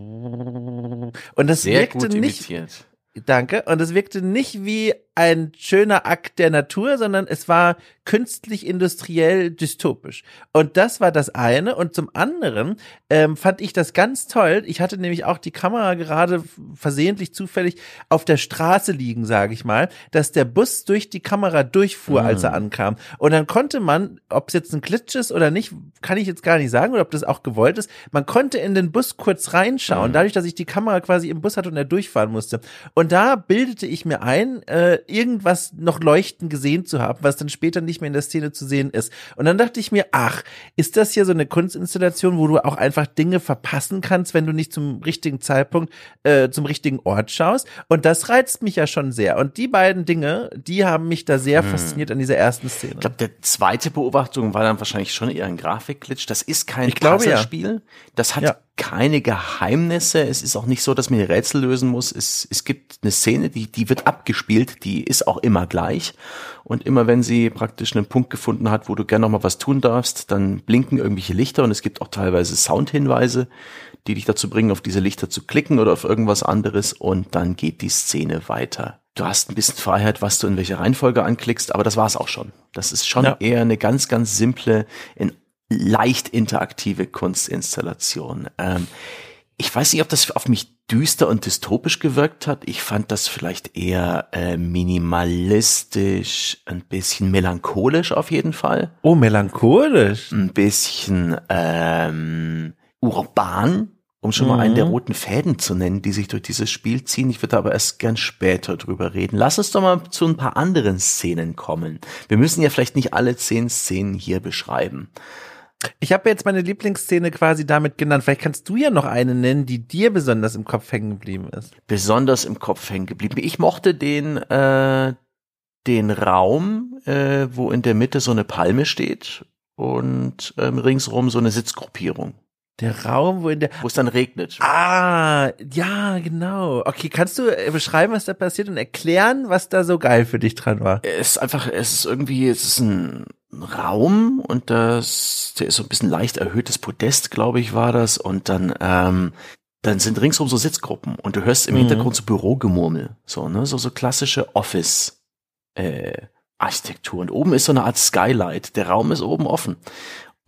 [1.36, 2.50] und das Sehr wirkte nicht.
[2.50, 2.86] Imitiert.
[3.26, 3.64] Danke.
[3.64, 9.52] Und es wirkte nicht wie ein schöner Akt der Natur, sondern es war künstlich industriell
[9.52, 10.24] dystopisch.
[10.54, 11.76] Und das war das eine.
[11.76, 12.78] Und zum anderen
[13.10, 14.64] ähm, fand ich das ganz toll.
[14.66, 16.42] Ich hatte nämlich auch die Kamera gerade
[16.74, 17.76] versehentlich zufällig
[18.08, 22.28] auf der Straße liegen, sage ich mal, dass der Bus durch die Kamera durchfuhr, mhm.
[22.28, 22.96] als er ankam.
[23.18, 26.44] Und dann konnte man, ob es jetzt ein Glitch ist oder nicht, kann ich jetzt
[26.44, 29.54] gar nicht sagen, oder ob das auch gewollt ist, man konnte in den Bus kurz
[29.54, 30.14] reinschauen, mhm.
[30.14, 32.62] dadurch, dass ich die Kamera quasi im Bus hatte und er durchfahren musste.
[32.94, 37.50] Und da bildete ich mir ein, äh, irgendwas noch leuchten gesehen zu haben, was dann
[37.50, 39.12] später nicht mehr in der Szene zu sehen ist.
[39.36, 40.44] Und dann dachte ich mir, ach,
[40.76, 44.54] ist das hier so eine Kunstinstallation, wo du auch einfach Dinge verpassen kannst, wenn du
[44.54, 45.94] nicht zum richtigen Zeitpunkt
[46.24, 47.68] äh, zum richtigen Ort schaust?
[47.88, 49.38] Und das reizt mich ja schon sehr.
[49.38, 51.72] Und die beiden Dinge, die haben mich da sehr hm.
[51.72, 52.94] fasziniert an dieser ersten Szene.
[52.94, 56.26] Ich glaube, der zweite Beobachtung war dann wahrscheinlich schon eher ein Grafikglitch.
[56.26, 57.82] Das ist kein Puzzlespiel.
[57.84, 57.92] Ja.
[58.16, 60.26] Das hat ja keine Geheimnisse.
[60.26, 62.14] Es ist auch nicht so, dass man Rätsel lösen muss.
[62.14, 66.14] Es, es gibt eine Szene, die, die wird abgespielt, die ist auch immer gleich.
[66.64, 69.58] Und immer wenn sie praktisch einen Punkt gefunden hat, wo du gerne noch mal was
[69.58, 73.48] tun darfst, dann blinken irgendwelche Lichter und es gibt auch teilweise Soundhinweise,
[74.08, 77.56] die dich dazu bringen, auf diese Lichter zu klicken oder auf irgendwas anderes und dann
[77.56, 79.00] geht die Szene weiter.
[79.16, 82.28] Du hast ein bisschen Freiheit, was du in welcher Reihenfolge anklickst, aber das war's auch
[82.28, 82.52] schon.
[82.74, 83.38] Das ist schon ja.
[83.40, 85.34] eher eine ganz, ganz simple, in
[85.70, 88.48] leicht interaktive Kunstinstallation.
[88.58, 88.88] Ähm,
[89.62, 92.64] ich weiß nicht, ob das auf mich düster und dystopisch gewirkt hat.
[92.66, 98.92] Ich fand das vielleicht eher äh, minimalistisch, ein bisschen melancholisch auf jeden Fall.
[99.02, 100.32] Oh, melancholisch.
[100.32, 103.90] Ein bisschen ähm, urban,
[104.22, 104.92] um schon mal einen der Mhm.
[104.92, 107.30] roten Fäden zu nennen, die sich durch dieses Spiel ziehen.
[107.30, 109.38] Ich würde aber erst gern später drüber reden.
[109.38, 112.00] Lass uns doch mal zu ein paar anderen Szenen kommen.
[112.28, 115.10] Wir müssen ja vielleicht nicht alle zehn Szenen hier beschreiben.
[116.00, 118.24] Ich habe jetzt meine Lieblingsszene quasi damit genannt.
[118.24, 121.76] Vielleicht kannst du ja noch eine nennen, die dir besonders im Kopf hängen geblieben ist.
[121.88, 123.36] besonders im Kopf hängen geblieben.
[123.38, 125.14] Ich mochte den, äh,
[125.88, 131.40] den Raum, äh, wo in der Mitte so eine Palme steht und ähm, ringsrum so
[131.40, 132.34] eine Sitzgruppierung,
[132.80, 134.58] Der Raum, wo in der wo es dann regnet.
[134.62, 136.82] Ah, ja, genau.
[136.86, 140.40] Okay, kannst du äh, beschreiben, was da passiert und erklären, was da so geil für
[140.40, 141.02] dich dran war?
[141.04, 145.84] Es ist einfach, es ist irgendwie, es ist ein Raum und das, der ist so
[145.84, 148.18] ein bisschen leicht erhöhtes Podest, glaube ich, war das.
[148.18, 149.34] Und dann, ähm,
[149.82, 151.80] dann sind ringsum so Sitzgruppen und du hörst im Mhm.
[151.80, 155.22] Hintergrund so Bürogemurmel, so, ne, so, so klassische Office,
[155.76, 156.14] äh,
[156.58, 157.22] Architektur.
[157.22, 158.76] Und oben ist so eine Art Skylight.
[158.76, 159.78] Der Raum ist oben offen.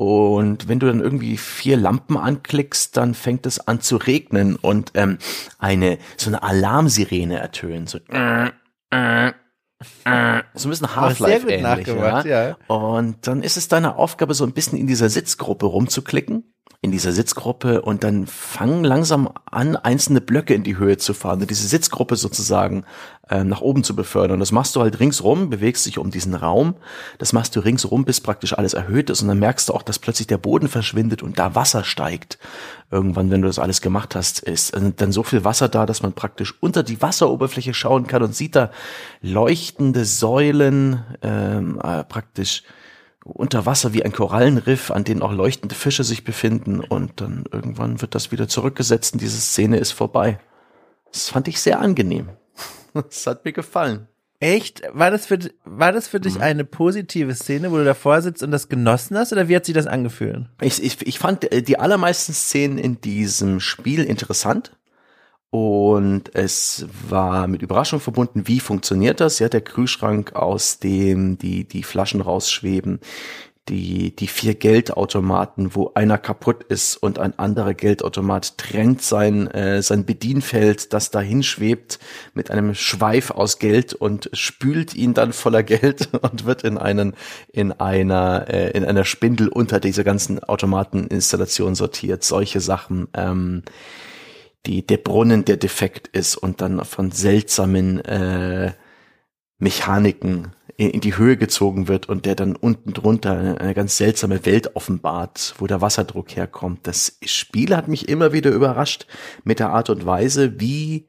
[0.01, 4.93] Und wenn du dann irgendwie vier Lampen anklickst, dann fängt es an zu regnen und
[4.95, 5.19] ähm,
[5.59, 7.87] eine so eine Alarmsirene ertönt.
[7.87, 8.47] So, äh,
[8.89, 11.85] äh, äh, so ein bisschen Half-Life ähnlich.
[11.85, 12.25] ja?
[12.25, 12.57] ja.
[12.65, 17.11] Und dann ist es deine Aufgabe, so ein bisschen in dieser Sitzgruppe rumzuklicken, in dieser
[17.11, 21.67] Sitzgruppe und dann fangen langsam an, einzelne Blöcke in die Höhe zu fahren und diese
[21.67, 22.85] Sitzgruppe sozusagen
[23.29, 24.39] ähm, nach oben zu befördern.
[24.39, 26.75] Das machst du halt ringsrum, bewegst dich um diesen Raum.
[27.17, 29.99] Das machst du ringsrum, bis praktisch alles erhöht ist und dann merkst du auch, dass
[29.99, 32.39] plötzlich der Boden verschwindet und da Wasser steigt.
[32.89, 36.01] Irgendwann, wenn du das alles gemacht hast, ist äh, dann so viel Wasser da, dass
[36.01, 38.71] man praktisch unter die Wasseroberfläche schauen kann und sieht da
[39.21, 42.63] leuchtende Säulen, ähm, äh, praktisch
[43.23, 48.01] unter Wasser wie ein Korallenriff, an denen auch leuchtende Fische sich befinden und dann irgendwann
[48.01, 50.39] wird das wieder zurückgesetzt und diese Szene ist vorbei.
[51.11, 52.29] Das fand ich sehr angenehm.
[52.93, 54.07] Das hat mir gefallen.
[54.41, 54.81] Echt?
[54.91, 56.41] War das für, war das für dich Mhm.
[56.41, 59.75] eine positive Szene, wo du davor sitzt und das genossen hast, oder wie hat sich
[59.75, 60.47] das angefühlt?
[60.61, 64.71] Ich, ich, ich fand äh, die allermeisten Szenen in diesem Spiel interessant.
[65.51, 69.39] Und es war mit Überraschung verbunden, wie funktioniert das?
[69.39, 73.01] Ja, der Kühlschrank, aus dem die, die Flaschen rausschweben,
[73.67, 79.83] die, die vier Geldautomaten, wo einer kaputt ist und ein anderer Geldautomat trennt sein, äh,
[79.83, 81.99] sein Bedienfeld, das dahin schwebt,
[82.33, 87.13] mit einem Schweif aus Geld und spült ihn dann voller Geld und wird in einen,
[87.51, 92.23] in einer, äh, in einer Spindel unter dieser ganzen Automateninstallation sortiert.
[92.23, 93.63] Solche Sachen, ähm,
[94.65, 98.73] die, der Brunnen, der defekt ist und dann von seltsamen äh,
[99.57, 103.97] Mechaniken in, in die Höhe gezogen wird und der dann unten drunter eine, eine ganz
[103.97, 106.85] seltsame Welt offenbart, wo der Wasserdruck herkommt.
[106.87, 109.07] Das Spiel hat mich immer wieder überrascht
[109.43, 111.07] mit der Art und Weise, wie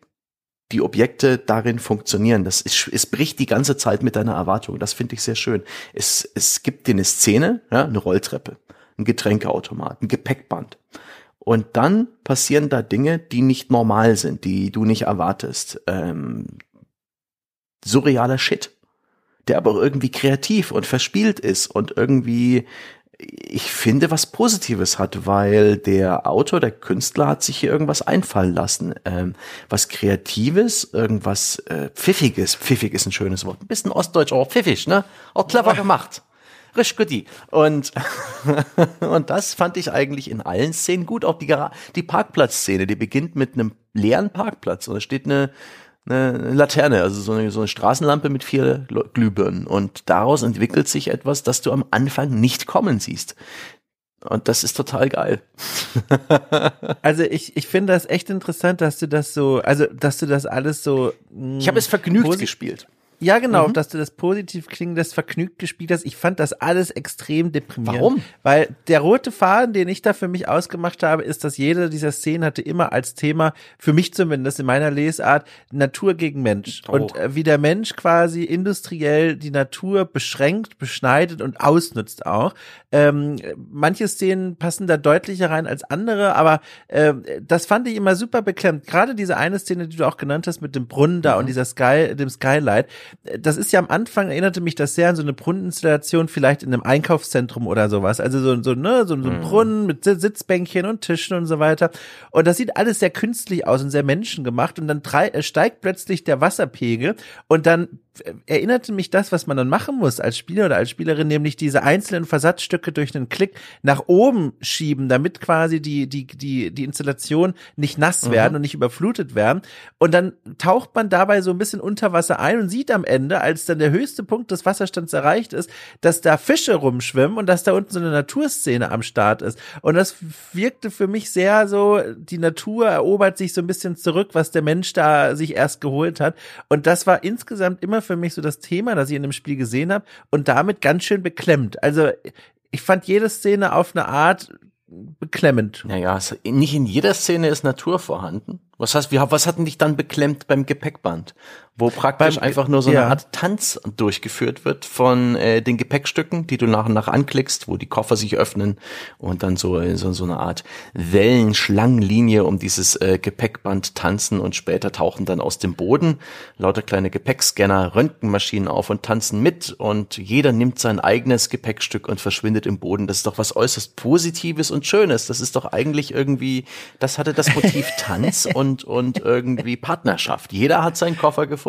[0.73, 2.45] die Objekte darin funktionieren.
[2.45, 4.79] Das ist, es bricht die ganze Zeit mit deiner Erwartung.
[4.79, 5.63] Das finde ich sehr schön.
[5.93, 8.57] Es, es gibt dir eine Szene, ja, eine Rolltreppe,
[8.97, 10.79] ein Getränkeautomat, ein Gepäckband.
[11.45, 15.81] Und dann passieren da Dinge, die nicht normal sind, die du nicht erwartest.
[15.89, 16.47] Ähm,
[17.85, 18.71] surrealer Shit,
[19.49, 22.69] der aber irgendwie kreativ und verspielt ist und irgendwie,
[23.19, 28.55] ich finde, was Positives hat, weil der Autor, der Künstler hat sich hier irgendwas einfallen
[28.55, 28.95] lassen.
[29.05, 29.35] Ähm,
[29.69, 32.55] was Kreatives, irgendwas äh, Pfiffiges.
[32.55, 33.61] Pfiffig ist ein schönes Wort.
[33.63, 35.05] Ein bisschen ostdeutsch, aber pfiffig, ne?
[35.35, 36.23] Auch clever gemacht.
[36.77, 36.95] Risch.
[37.51, 37.93] Und,
[39.01, 41.25] und das fand ich eigentlich in allen Szenen gut.
[41.25, 45.51] Auch die, Gara- die Parkplatzszene, die beginnt mit einem leeren Parkplatz und da steht eine,
[46.07, 49.67] eine Laterne, also so eine, so eine Straßenlampe mit vier Glühbirnen.
[49.67, 53.37] Und daraus entwickelt sich etwas, das du am Anfang nicht kommen siehst.
[54.25, 55.43] Und das ist total geil.
[57.03, 60.47] Also ich, ich finde das echt interessant, dass du das so, also dass du das
[60.47, 61.13] alles so.
[61.31, 62.87] mh, Ich habe es vergnügt Posi- gespielt.
[63.23, 63.73] Ja, genau, Mhm.
[63.73, 66.05] dass du das positiv klingendes vergnügt gespielt hast.
[66.05, 68.01] Ich fand das alles extrem deprimierend.
[68.01, 68.23] Warum?
[68.43, 72.11] Weil der rote Faden, den ich da für mich ausgemacht habe, ist, dass jede dieser
[72.11, 76.83] Szenen hatte immer als Thema, für mich zumindest in meiner Lesart, Natur gegen Mensch.
[76.89, 76.93] Oh.
[76.93, 82.55] Und äh, wie der Mensch quasi industriell die Natur beschränkt, beschneidet und ausnutzt auch.
[82.91, 83.37] Ähm,
[83.71, 88.43] manche Szenen passen da deutlicher rein als andere, aber äh, das fand ich immer super
[88.43, 88.87] beklemmt.
[88.87, 91.65] Gerade diese eine Szene, die du auch genannt hast mit dem Brunnen da und dieser
[91.65, 92.89] Sky, dem Skylight,
[93.39, 96.73] das ist ja am Anfang, erinnerte mich das sehr an so eine Brunneninstallation, vielleicht in
[96.73, 98.21] einem Einkaufszentrum oder sowas.
[98.21, 99.43] Also so, so, ne, so, so ein mhm.
[99.43, 101.91] Brunnen mit Sitzbänkchen und Tischen und so weiter.
[102.31, 104.79] Und das sieht alles sehr künstlich aus und sehr menschengemacht.
[104.79, 107.17] Und dann äh, steigt plötzlich der Wasserpegel
[107.49, 108.01] und dann
[108.47, 111.83] erinnerte mich das, was man dann machen muss als Spieler oder als Spielerin, nämlich diese
[111.83, 117.55] einzelnen Versatzstücke durch einen Klick nach oben schieben, damit quasi die, die, die, die Installation
[117.77, 118.33] nicht nass mhm.
[118.33, 118.57] werden mhm.
[118.57, 119.63] und nicht überflutet werden.
[119.99, 123.41] Und dann taucht man dabei so ein bisschen unter Wasser ein und sieht am Ende,
[123.41, 127.63] als dann der höchste Punkt des Wasserstands erreicht ist, dass da Fische rumschwimmen und dass
[127.63, 129.59] da unten so eine Naturszene am Start ist.
[129.81, 130.17] Und das
[130.53, 134.63] wirkte für mich sehr so, die Natur erobert sich so ein bisschen zurück, was der
[134.63, 136.37] Mensch da sich erst geholt hat.
[136.69, 139.57] Und das war insgesamt immer für mich so das Thema, das ich in dem Spiel
[139.57, 141.83] gesehen habe und damit ganz schön beklemmt.
[141.83, 142.11] Also
[142.71, 144.53] ich fand jede Szene auf eine Art
[144.93, 145.85] beklemmend.
[145.87, 148.61] Naja, nicht in jeder Szene ist Natur vorhanden.
[148.79, 151.35] Was heißt, was hat denn dich dann beklemmt beim Gepäckband?
[151.75, 153.03] Wo praktisch beim, einfach nur so ja.
[153.03, 157.67] eine Art Tanz durchgeführt wird von äh, den Gepäckstücken, die du nach und nach anklickst,
[157.67, 158.77] wo die Koffer sich öffnen
[159.17, 164.93] und dann so, so, so eine Art Wellenschlangenlinie um dieses äh, Gepäckband tanzen und später
[164.93, 166.19] tauchen dann aus dem Boden
[166.59, 172.21] lauter kleine Gepäckscanner, Röntgenmaschinen auf und tanzen mit und jeder nimmt sein eigenes Gepäckstück und
[172.21, 173.07] verschwindet im Boden.
[173.07, 175.27] Das ist doch was äußerst Positives und Schönes.
[175.27, 176.67] Das ist doch eigentlich irgendwie,
[176.99, 180.53] das hatte das Motiv Tanz und, und irgendwie Partnerschaft.
[180.53, 181.62] Jeder hat seinen Koffer gefunden.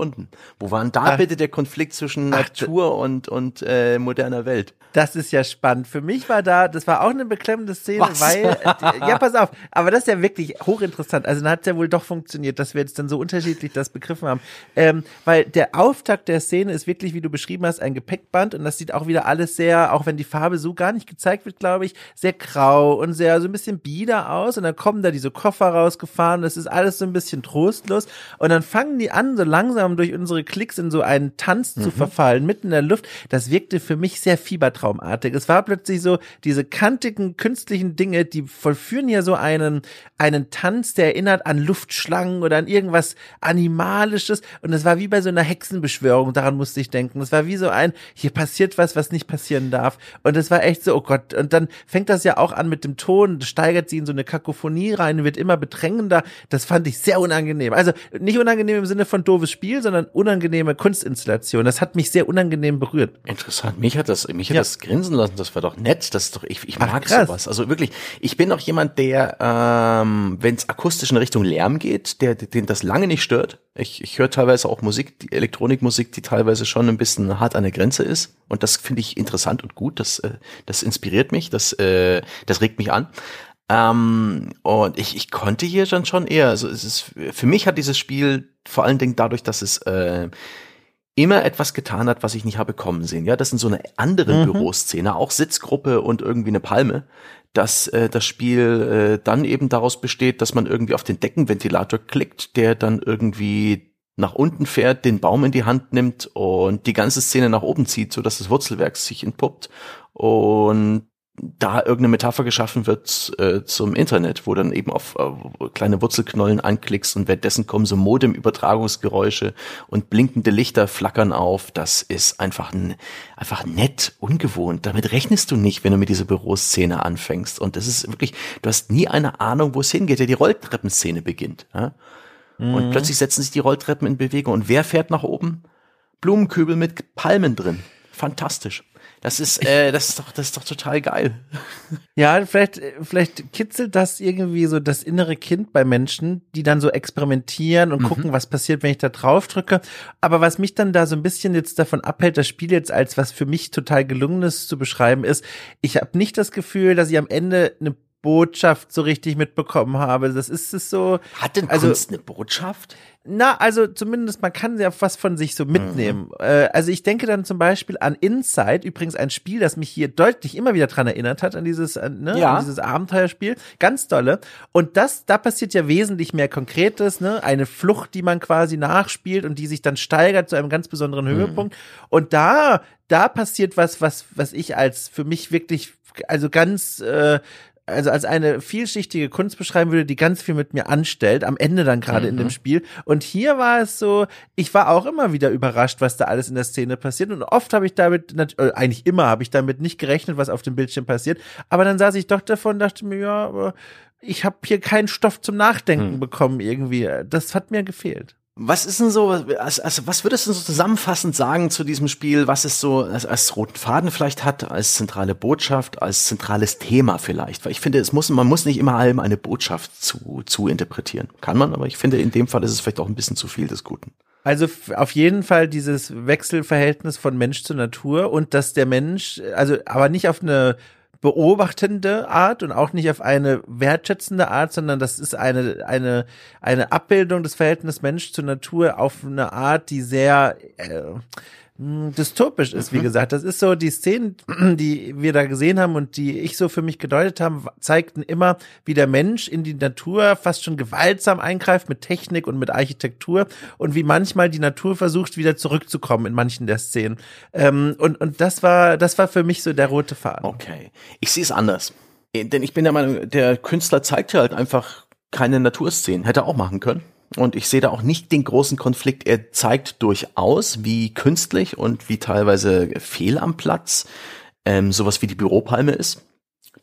[0.59, 4.73] Wo war denn da ach, bitte der Konflikt zwischen Natur und, und äh, moderner Welt?
[4.93, 5.87] Das ist ja spannend.
[5.87, 8.21] Für mich war da, das war auch eine beklemmende Szene, Was?
[8.21, 11.25] weil, äh, ja, pass auf, aber das ist ja wirklich hochinteressant.
[11.25, 13.89] Also dann hat es ja wohl doch funktioniert, dass wir jetzt dann so unterschiedlich das
[13.89, 14.39] begriffen haben.
[14.75, 18.63] Ähm, weil der Auftakt der Szene ist wirklich, wie du beschrieben hast, ein Gepäckband und
[18.63, 21.57] das sieht auch wieder alles sehr, auch wenn die Farbe so gar nicht gezeigt wird,
[21.57, 25.09] glaube ich, sehr grau und sehr so ein bisschen bieder aus und dann kommen da
[25.09, 26.43] diese Koffer rausgefahren.
[26.43, 30.13] Das ist alles so ein bisschen trostlos und dann fangen die an, so langsam durch
[30.13, 31.81] unsere Klicks in so einen Tanz mhm.
[31.81, 33.07] zu verfallen, mitten in der Luft.
[33.29, 35.33] Das wirkte für mich sehr fiebertraum albtraumartig.
[35.33, 39.81] Es war plötzlich so, diese kantigen künstlichen Dinge, die vollführen ja so einen,
[40.17, 44.41] einen Tanz, der erinnert an Luftschlangen oder an irgendwas Animalisches.
[44.61, 47.21] Und es war wie bei so einer Hexenbeschwörung, daran musste ich denken.
[47.21, 49.97] Es war wie so ein, hier passiert was, was nicht passieren darf.
[50.23, 51.33] Und es war echt so, oh Gott.
[51.33, 54.23] Und dann fängt das ja auch an mit dem Ton, steigert sie in so eine
[54.23, 56.23] Kakophonie rein, wird immer bedrängender.
[56.49, 57.73] Das fand ich sehr unangenehm.
[57.73, 61.65] Also nicht unangenehm im Sinne von doofes Spiel, sondern unangenehme Kunstinstallation.
[61.65, 63.19] Das hat mich sehr unangenehm berührt.
[63.25, 63.79] Interessant.
[63.79, 64.61] Mich hat das, mich hat ja.
[64.61, 66.13] das grinsen lassen, das war doch nett.
[66.13, 67.47] Das ist doch, ich, ich mag Ach, sowas.
[67.47, 72.21] Also wirklich, ich bin auch jemand, der, ähm, wenn es akustisch in Richtung Lärm geht,
[72.21, 73.59] der, den das lange nicht stört.
[73.75, 77.63] Ich, ich höre teilweise auch Musik, die Elektronikmusik, die teilweise schon ein bisschen hart an
[77.63, 78.35] der Grenze ist.
[78.49, 79.99] Und das finde ich interessant und gut.
[79.99, 80.31] Das, äh,
[80.65, 83.07] das inspiriert mich, das, äh, das regt mich an.
[83.69, 87.77] Ähm, und ich, ich konnte hier dann schon eher, also es ist, für mich hat
[87.77, 90.29] dieses Spiel vor allen Dingen dadurch, dass es äh,
[91.15, 93.25] immer etwas getan hat, was ich nicht habe kommen sehen.
[93.25, 94.51] Ja, das sind so eine andere mhm.
[94.51, 97.03] Büroszene, auch Sitzgruppe und irgendwie eine Palme,
[97.53, 101.99] dass äh, das Spiel äh, dann eben daraus besteht, dass man irgendwie auf den Deckenventilator
[101.99, 106.93] klickt, der dann irgendwie nach unten fährt, den Baum in die Hand nimmt und die
[106.93, 109.69] ganze Szene nach oben zieht, so dass das Wurzelwerk sich entpuppt
[110.13, 116.01] und da irgendeine Metapher geschaffen wird äh, zum Internet, wo dann eben auf äh, kleine
[116.01, 119.55] Wurzelknollen anklickst und währenddessen kommen so Modem-Übertragungsgeräusche
[119.87, 121.71] und blinkende Lichter flackern auf.
[121.71, 122.95] Das ist einfach, ein,
[123.35, 124.85] einfach nett, ungewohnt.
[124.85, 127.59] Damit rechnest du nicht, wenn du mit dieser Büroszene anfängst.
[127.59, 130.19] Und das ist wirklich, du hast nie eine Ahnung, wo es hingeht.
[130.19, 131.65] Ja, die Rolltreppenszene beginnt.
[131.73, 131.95] Ja?
[132.59, 132.75] Mhm.
[132.75, 134.53] Und plötzlich setzen sich die Rolltreppen in Bewegung.
[134.53, 135.63] Und wer fährt nach oben?
[136.21, 137.79] Blumenkübel mit Palmen drin.
[138.11, 138.83] Fantastisch.
[139.23, 141.33] Das ist, äh, das ist doch, das ist doch total geil.
[142.15, 146.91] Ja, vielleicht, vielleicht kitzelt das irgendwie so das innere Kind bei Menschen, die dann so
[146.91, 148.05] experimentieren und mhm.
[148.05, 149.81] gucken, was passiert, wenn ich da drauf drücke.
[150.21, 153.17] Aber was mich dann da so ein bisschen jetzt davon abhält, das Spiel jetzt als
[153.17, 155.43] was für mich total gelungenes zu beschreiben ist,
[155.81, 160.31] ich habe nicht das Gefühl, dass ich am Ende eine Botschaft so richtig mitbekommen habe.
[160.31, 161.19] Das ist es so.
[161.39, 162.95] Hat denn also, Kunst eine Botschaft?
[163.25, 166.27] Na, also zumindest man kann ja was von sich so mitnehmen.
[166.27, 166.35] Mhm.
[166.39, 170.07] Äh, also ich denke dann zum Beispiel an Inside, übrigens ein Spiel, das mich hier
[170.07, 172.55] deutlich immer wieder dran erinnert hat, an dieses, ne, ja.
[172.55, 173.55] an dieses Abenteuerspiel.
[173.79, 174.39] Ganz dolle.
[174.71, 177.43] Und das, da passiert ja wesentlich mehr Konkretes, ne?
[177.43, 181.25] Eine Flucht, die man quasi nachspielt und die sich dann steigert zu einem ganz besonderen
[181.25, 181.35] mhm.
[181.35, 181.75] Höhepunkt.
[182.07, 185.93] Und da, da passiert was, was, was ich als für mich wirklich
[186.27, 187.39] also ganz äh,
[187.85, 191.83] also als eine vielschichtige Kunst beschreiben würde, die ganz viel mit mir anstellt, am Ende
[191.83, 192.29] dann gerade mhm.
[192.29, 192.51] in dem mhm.
[192.51, 192.83] Spiel.
[193.05, 196.55] Und hier war es so, ich war auch immer wieder überrascht, was da alles in
[196.55, 197.31] der Szene passiert.
[197.31, 200.61] Und oft habe ich damit, äh, eigentlich immer habe ich damit nicht gerechnet, was auf
[200.61, 201.39] dem Bildschirm passiert.
[201.69, 203.73] Aber dann saß ich doch davon und dachte mir, ja, aber
[204.21, 206.19] ich habe hier keinen Stoff zum Nachdenken mhm.
[206.19, 207.09] bekommen irgendwie.
[207.29, 208.35] Das hat mir gefehlt.
[208.55, 212.45] Was ist denn so, also, also was würdest du so zusammenfassend sagen zu diesem Spiel,
[212.45, 217.17] was es so als, als roten Faden vielleicht hat, als zentrale Botschaft, als zentrales Thema
[217.17, 217.65] vielleicht?
[217.65, 221.29] Weil ich finde, es muss, man muss nicht immer allem eine Botschaft zu, zu interpretieren.
[221.41, 223.47] Kann man, aber ich finde, in dem Fall ist es vielleicht auch ein bisschen zu
[223.47, 224.11] viel des Guten.
[224.43, 229.77] Also auf jeden Fall dieses Wechselverhältnis von Mensch zu Natur und dass der Mensch, also
[229.85, 230.77] aber nicht auf eine
[231.23, 236.25] beobachtende Art und auch nicht auf eine wertschätzende Art, sondern das ist eine, eine,
[236.59, 241.01] eine Abbildung des Verhältnisses Mensch zur Natur auf eine Art, die sehr, äh,
[241.79, 243.03] hm, dystopisch ist, wie mhm.
[243.03, 243.31] gesagt.
[243.31, 244.35] Das ist so, die Szenen,
[244.77, 248.57] die wir da gesehen haben und die ich so für mich gedeutet haben, zeigten immer,
[248.85, 253.47] wie der Mensch in die Natur fast schon gewaltsam eingreift mit Technik und mit Architektur
[253.79, 257.17] und wie manchmal die Natur versucht, wieder zurückzukommen in manchen der Szenen.
[257.53, 260.45] Ähm, und, und das war, das war für mich so der rote Faden.
[260.45, 260.91] Okay.
[261.21, 261.93] Ich sehe es anders.
[262.35, 266.23] Denn ich bin der Meinung, der Künstler zeigt hier halt einfach keine Naturszenen.
[266.23, 267.01] Hätte er auch machen können.
[267.37, 269.27] Und ich sehe da auch nicht den großen Konflikt.
[269.27, 274.05] Er zeigt durchaus, wie künstlich und wie teilweise fehl am Platz
[274.65, 276.25] ähm, sowas wie die Büropalme ist.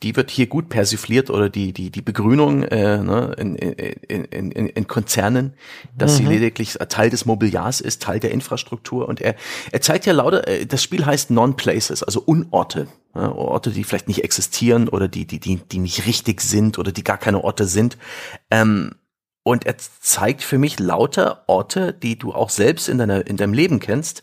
[0.02, 4.66] Die wird hier gut persifliert oder die die die Begrünung äh, ne, in, in, in,
[4.68, 5.52] in Konzernen,
[5.96, 6.16] dass mhm.
[6.16, 9.06] sie lediglich Teil des Mobiliars ist, Teil der Infrastruktur.
[9.08, 9.34] Und er
[9.72, 10.48] er zeigt ja lauter.
[10.48, 12.88] Äh, das Spiel heißt Non-Places, also Unorte.
[13.14, 16.92] Ja, Orte, die vielleicht nicht existieren oder die, die, die, die nicht richtig sind oder
[16.92, 17.98] die gar keine Orte sind.
[18.52, 18.92] Ähm,
[19.42, 23.55] und er zeigt für mich lauter Orte, die du auch selbst in, deiner, in deinem
[23.55, 24.22] Leben kennst,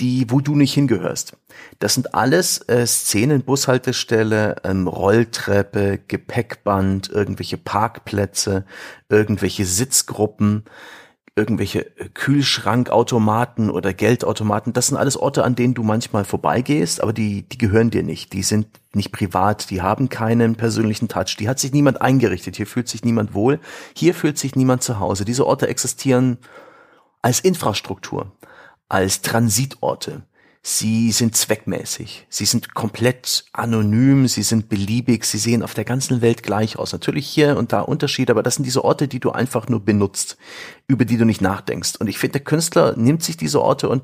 [0.00, 1.36] die, wo du nicht hingehörst.
[1.80, 8.64] Das sind alles äh, Szenen, Bushaltestelle, ähm, Rolltreppe, Gepäckband, irgendwelche Parkplätze,
[9.08, 10.64] irgendwelche Sitzgruppen,
[11.38, 14.72] irgendwelche Kühlschrankautomaten oder Geldautomaten.
[14.72, 18.32] Das sind alles Orte, an denen du manchmal vorbeigehst, aber die, die gehören dir nicht.
[18.32, 21.36] Die sind nicht privat, die haben keinen persönlichen Touch.
[21.38, 22.56] Die hat sich niemand eingerichtet.
[22.56, 23.60] Hier fühlt sich niemand wohl.
[23.94, 25.24] Hier fühlt sich niemand zu Hause.
[25.24, 26.38] Diese Orte existieren
[27.22, 28.32] als Infrastruktur,
[28.88, 30.22] als Transitorte.
[30.62, 32.26] Sie sind zweckmäßig.
[32.28, 34.26] Sie sind komplett anonym.
[34.28, 35.24] Sie sind beliebig.
[35.24, 36.92] Sie sehen auf der ganzen Welt gleich aus.
[36.92, 40.36] Natürlich hier und da Unterschiede, aber das sind diese Orte, die du einfach nur benutzt,
[40.86, 41.96] über die du nicht nachdenkst.
[41.96, 44.02] Und ich finde, der Künstler nimmt sich diese Orte und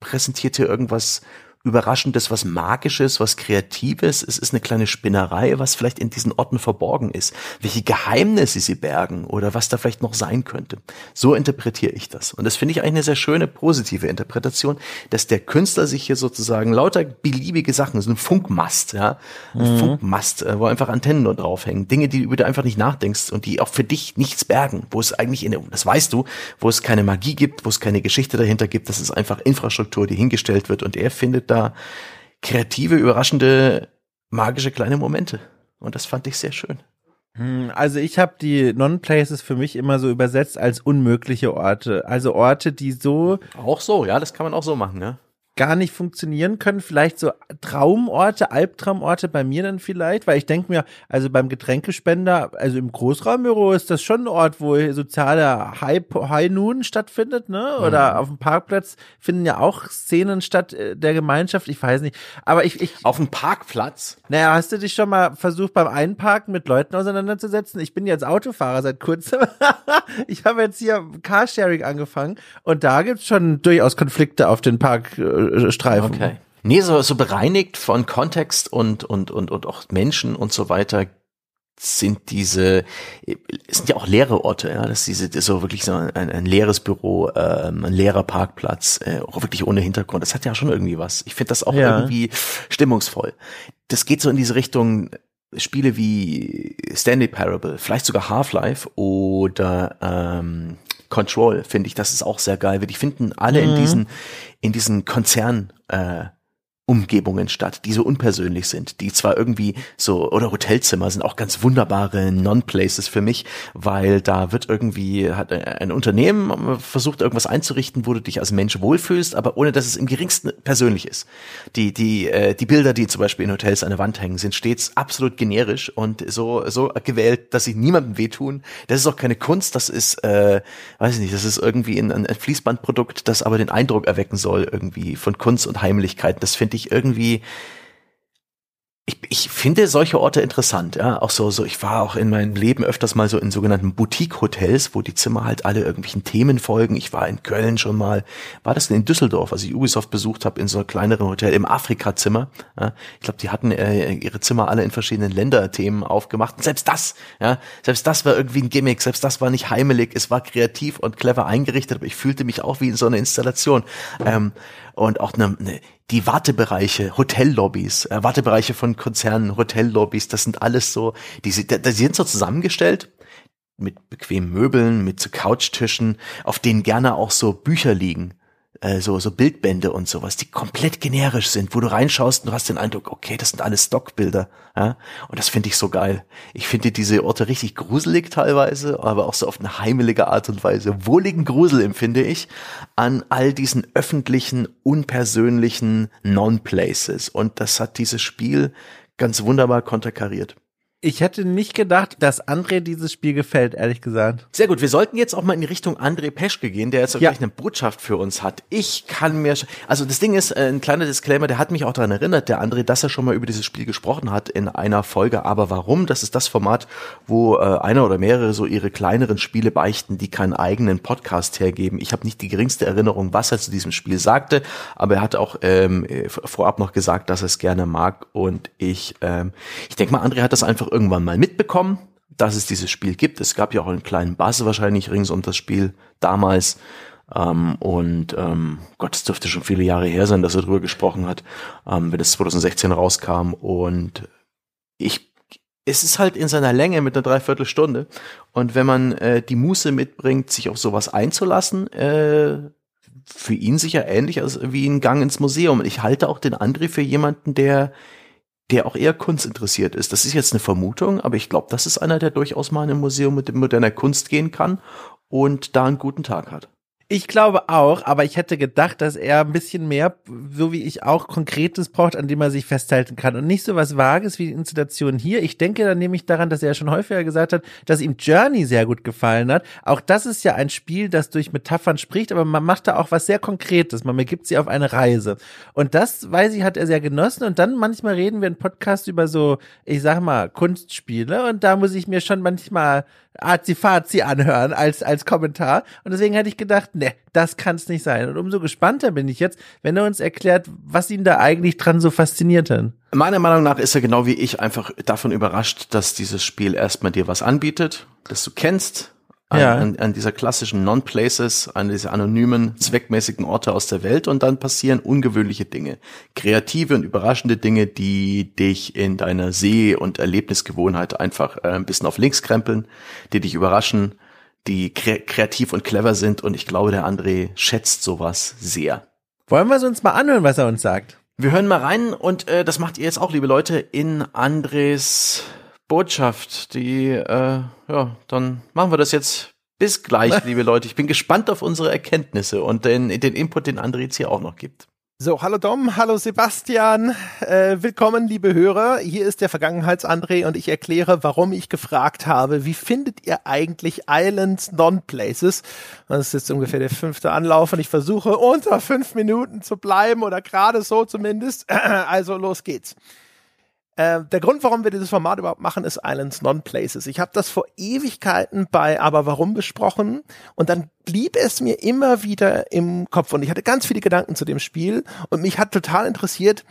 [0.00, 1.22] präsentiert hier irgendwas
[1.66, 4.22] Überraschendes, was Magisches, was Kreatives.
[4.22, 7.32] Es ist eine kleine Spinnerei, was vielleicht in diesen Orten verborgen ist.
[7.62, 10.76] Welche Geheimnisse sie bergen oder was da vielleicht noch sein könnte.
[11.14, 12.34] So interpretiere ich das.
[12.34, 14.76] Und das finde ich eigentlich eine sehr schöne, positive Interpretation,
[15.08, 19.16] dass der Künstler sich hier sozusagen lauter beliebige Sachen, so ein Funkmast, ja,
[19.54, 19.78] ein mhm.
[19.78, 21.88] Funkmast, äh, wo einfach Antennen nur draufhängen.
[21.88, 25.00] Dinge, die über die einfach nicht nachdenkst und die auch für dich nichts bergen, wo
[25.00, 26.26] es eigentlich in der, das weißt du,
[26.60, 28.90] wo es keine Magie gibt, wo es keine Geschichte dahinter gibt.
[28.90, 31.53] Das ist einfach Infrastruktur, die hingestellt wird und er findet da
[32.42, 33.88] kreative, überraschende,
[34.30, 35.40] magische kleine Momente.
[35.78, 36.78] Und das fand ich sehr schön.
[37.36, 42.06] Hm, also ich habe die Non-Places für mich immer so übersetzt als unmögliche Orte.
[42.06, 43.38] Also Orte, die so.
[43.56, 45.18] Auch so, ja, das kann man auch so machen, ne?
[45.56, 46.80] Gar nicht funktionieren können.
[46.80, 52.50] Vielleicht so Traumorte, Albtraumorte bei mir dann vielleicht, weil ich denke mir, also beim Getränkespender,
[52.54, 57.78] also im Großraumbüro ist das schon ein Ort, wo sozialer High, High Noon stattfindet, ne?
[57.78, 58.18] Oder mhm.
[58.18, 61.68] auf dem Parkplatz finden ja auch Szenen statt äh, der Gemeinschaft.
[61.68, 62.16] Ich weiß nicht.
[62.44, 62.92] Aber ich, ich.
[63.04, 64.16] Auf dem Parkplatz?
[64.28, 67.80] Naja, hast du dich schon mal versucht, beim Einparken mit Leuten auseinanderzusetzen?
[67.80, 69.40] Ich bin jetzt Autofahrer seit kurzem.
[70.26, 75.16] ich habe jetzt hier Carsharing angefangen und da gibt's schon durchaus Konflikte auf den Park
[75.48, 76.14] äh, Streifen.
[76.14, 76.36] Okay.
[76.62, 81.06] Nee, so, so bereinigt von Kontext und, und, und, und auch Menschen und so weiter
[81.78, 82.84] sind diese,
[83.68, 86.46] sind ja auch leere Orte, ja, das ist diese, das so wirklich so ein, ein
[86.46, 90.22] leeres Büro, ähm, ein leerer Parkplatz, äh, auch wirklich ohne Hintergrund.
[90.22, 91.22] Das hat ja schon irgendwie was.
[91.26, 91.98] Ich finde das auch ja.
[91.98, 92.30] irgendwie
[92.68, 93.34] stimmungsvoll.
[93.88, 95.10] Das geht so in diese Richtung,
[95.56, 102.38] Spiele wie Stanley Parable, vielleicht sogar Half-Life oder ähm, Control, finde ich, das ist auch
[102.38, 103.70] sehr geil, weil die finden alle mhm.
[103.70, 104.08] in diesen,
[104.60, 106.26] in diesen Konzern, äh,
[106.86, 111.62] Umgebungen statt, die so unpersönlich sind, die zwar irgendwie so, oder Hotelzimmer sind auch ganz
[111.62, 118.12] wunderbare Non-Places für mich, weil da wird irgendwie, hat ein Unternehmen versucht, irgendwas einzurichten, wo
[118.12, 121.26] du dich als Mensch wohlfühlst, aber ohne dass es im geringsten persönlich ist.
[121.74, 124.54] Die, die, äh, die Bilder, die zum Beispiel in Hotels an der Wand hängen, sind
[124.54, 128.62] stets absolut generisch und so, so gewählt, dass sie niemandem wehtun.
[128.88, 130.60] Das ist auch keine Kunst, das ist, äh,
[130.98, 134.68] weiß ich nicht, das ist irgendwie ein, ein Fließbandprodukt, das aber den Eindruck erwecken soll,
[134.70, 136.42] irgendwie von Kunst und Heimlichkeit.
[136.42, 137.42] Das finde ich irgendwie
[139.06, 141.20] ich, ich finde solche Orte interessant, ja.
[141.20, 144.94] Auch so, so, ich war auch in meinem Leben öfters mal so in sogenannten Boutique-Hotels,
[144.94, 146.96] wo die Zimmer halt alle irgendwelchen Themen folgen.
[146.96, 148.24] Ich war in Köln schon mal,
[148.62, 151.52] war das denn in Düsseldorf, als ich Ubisoft besucht habe, in so einem kleineren Hotel
[151.52, 152.48] im Afrika-Zimmer.
[152.80, 152.94] Ja.
[153.16, 156.56] Ich glaube, die hatten äh, ihre Zimmer alle in verschiedenen Länderthemen aufgemacht.
[156.56, 160.12] Und selbst das, ja, selbst das war irgendwie ein Gimmick, selbst das war nicht heimelig,
[160.14, 163.18] es war kreativ und clever eingerichtet, aber ich fühlte mich auch wie in so einer
[163.18, 163.84] Installation.
[164.24, 164.52] Ähm,
[164.94, 165.80] und auch eine, eine
[166.10, 172.14] die Wartebereiche, Hotellobbys, äh, Wartebereiche von Konzernen, Hotellobbys, das sind alles so, die, die, sind
[172.14, 173.10] so zusammengestellt
[173.76, 178.34] mit bequemen Möbeln, mit so Couchtischen, auf denen gerne auch so Bücher liegen
[178.84, 182.52] äh, so, so Bildbände und sowas, die komplett generisch sind, wo du reinschaust und du
[182.52, 184.50] hast den Eindruck, okay, das sind alles Stockbilder.
[184.76, 184.98] Ja?
[185.28, 186.24] Und das finde ich so geil.
[186.52, 190.62] Ich finde diese Orte richtig gruselig teilweise, aber auch so auf eine heimelige Art und
[190.62, 191.06] Weise.
[191.06, 192.48] Wohligen Grusel empfinde ich
[192.94, 197.30] an all diesen öffentlichen, unpersönlichen Non-Places.
[197.30, 198.74] Und das hat dieses Spiel
[199.16, 200.56] ganz wunderbar konterkariert.
[201.04, 204.46] Ich hätte nicht gedacht, dass André dieses Spiel gefällt, ehrlich gesagt.
[204.52, 207.12] Sehr gut, wir sollten jetzt auch mal in die Richtung André Peschke gehen, der jetzt
[207.12, 207.20] ja.
[207.20, 208.62] gleich eine Botschaft für uns hat.
[208.70, 209.54] Ich kann mir,
[209.86, 212.62] also das Ding ist, äh, ein kleiner Disclaimer, der hat mich auch daran erinnert, der
[212.62, 215.44] André, dass er schon mal über dieses Spiel gesprochen hat in einer Folge.
[215.44, 216.06] Aber warum?
[216.06, 216.88] Das ist das Format,
[217.26, 222.00] wo äh, einer oder mehrere so ihre kleineren Spiele beichten, die keinen eigenen Podcast hergeben.
[222.00, 224.62] Ich habe nicht die geringste Erinnerung, was er zu diesem Spiel sagte,
[224.96, 226.06] aber er hat auch ähm,
[226.46, 228.24] vorab noch gesagt, dass er es gerne mag.
[228.32, 229.52] Und ich, ähm,
[229.90, 231.98] ich denke mal, André hat das einfach irgendwann mal mitbekommen,
[232.30, 233.40] dass es dieses Spiel gibt.
[233.40, 236.78] Es gab ja auch einen kleinen Buzz wahrscheinlich rings um das Spiel damals.
[237.34, 241.26] Ähm, und ähm, Gott, es dürfte schon viele Jahre her sein, dass er darüber gesprochen
[241.26, 241.42] hat,
[241.86, 243.54] ähm, wenn es 2016 rauskam.
[243.54, 244.28] Und
[244.98, 245.32] ich,
[245.84, 248.06] es ist halt in seiner Länge mit einer Dreiviertelstunde.
[248.52, 252.70] Und wenn man äh, die Muße mitbringt, sich auf sowas einzulassen, äh,
[253.26, 255.82] für ihn sicher ähnlich als wie ein Gang ins Museum.
[255.84, 257.92] Ich halte auch den André für jemanden, der
[258.70, 260.12] der auch eher kunstinteressiert ist.
[260.12, 262.90] Das ist jetzt eine Vermutung, aber ich glaube, das ist einer, der durchaus mal in
[262.90, 264.80] ein Museum mit moderner Kunst gehen kann
[265.28, 266.68] und da einen guten Tag hat.
[267.14, 270.16] Ich glaube auch, aber ich hätte gedacht, dass er ein bisschen mehr,
[270.50, 273.76] so wie ich auch, Konkretes braucht, an dem er sich festhalten kann und nicht so
[273.76, 275.40] was Vages wie die Installation hier.
[275.40, 278.64] Ich denke dann nämlich daran, dass er ja schon häufiger gesagt hat, dass ihm Journey
[278.64, 279.64] sehr gut gefallen hat.
[279.84, 283.12] Auch das ist ja ein Spiel, das durch Metaphern spricht, aber man macht da auch
[283.12, 284.02] was sehr Konkretes.
[284.02, 285.36] Man begibt sie auf eine Reise.
[285.72, 287.44] Und das, weiß ich, hat er sehr genossen.
[287.44, 291.48] Und dann manchmal reden wir im Podcast über so, ich sag mal, Kunstspiele.
[291.48, 293.04] Und da muss ich mir schon manchmal
[293.40, 295.84] Azi-Fazi anhören als, als Kommentar.
[296.04, 298.28] Und deswegen hätte ich gedacht, ne, das kann es nicht sein.
[298.28, 302.00] Und umso gespannter bin ich jetzt, wenn er uns erklärt, was ihn da eigentlich dran
[302.00, 302.92] so fasziniert hat.
[303.12, 307.12] Meiner Meinung nach ist er genau wie ich einfach davon überrascht, dass dieses Spiel erstmal
[307.12, 309.13] dir was anbietet, das du kennst,
[309.54, 309.74] an, ja.
[309.76, 314.58] an, an dieser klassischen Non-Places, an diese anonymen, zweckmäßigen Orte aus der Welt und dann
[314.58, 315.98] passieren ungewöhnliche Dinge.
[316.34, 322.06] Kreative und überraschende Dinge, die dich in deiner Seh- und Erlebnisgewohnheit einfach äh, ein bisschen
[322.06, 322.86] auf links krempeln,
[323.32, 324.16] die dich überraschen,
[324.66, 329.06] die kre kreativ und clever sind und ich glaube, der André schätzt sowas sehr.
[329.46, 331.18] Wollen wir es uns mal anhören, was er uns sagt?
[331.36, 335.42] Wir hören mal rein und äh, das macht ihr jetzt auch, liebe Leute, in Andres
[335.88, 339.50] Botschaft, die, äh, ja, dann machen wir das jetzt.
[339.76, 340.86] Bis gleich, liebe Leute.
[340.86, 344.40] Ich bin gespannt auf unsere Erkenntnisse und den, den Input, den André jetzt hier auch
[344.40, 344.86] noch gibt.
[345.18, 348.98] So, hallo Dom, hallo Sebastian, äh, willkommen liebe Hörer.
[348.98, 354.02] Hier ist der Vergangenheits-André und ich erkläre, warum ich gefragt habe, wie findet ihr eigentlich
[354.10, 355.62] Islands Non-Places?
[356.08, 360.24] Das ist jetzt ungefähr der fünfte Anlauf und ich versuche unter fünf Minuten zu bleiben
[360.24, 361.66] oder gerade so zumindest.
[361.70, 362.96] Also los geht's.
[363.96, 367.06] Äh, der Grund, warum wir dieses Format überhaupt machen, ist Islands Non-Places.
[367.06, 370.22] Ich habe das vor Ewigkeiten bei Aber Warum besprochen
[370.56, 374.34] und dann blieb es mir immer wieder im Kopf und ich hatte ganz viele Gedanken
[374.34, 376.64] zu dem Spiel und mich hat total interessiert,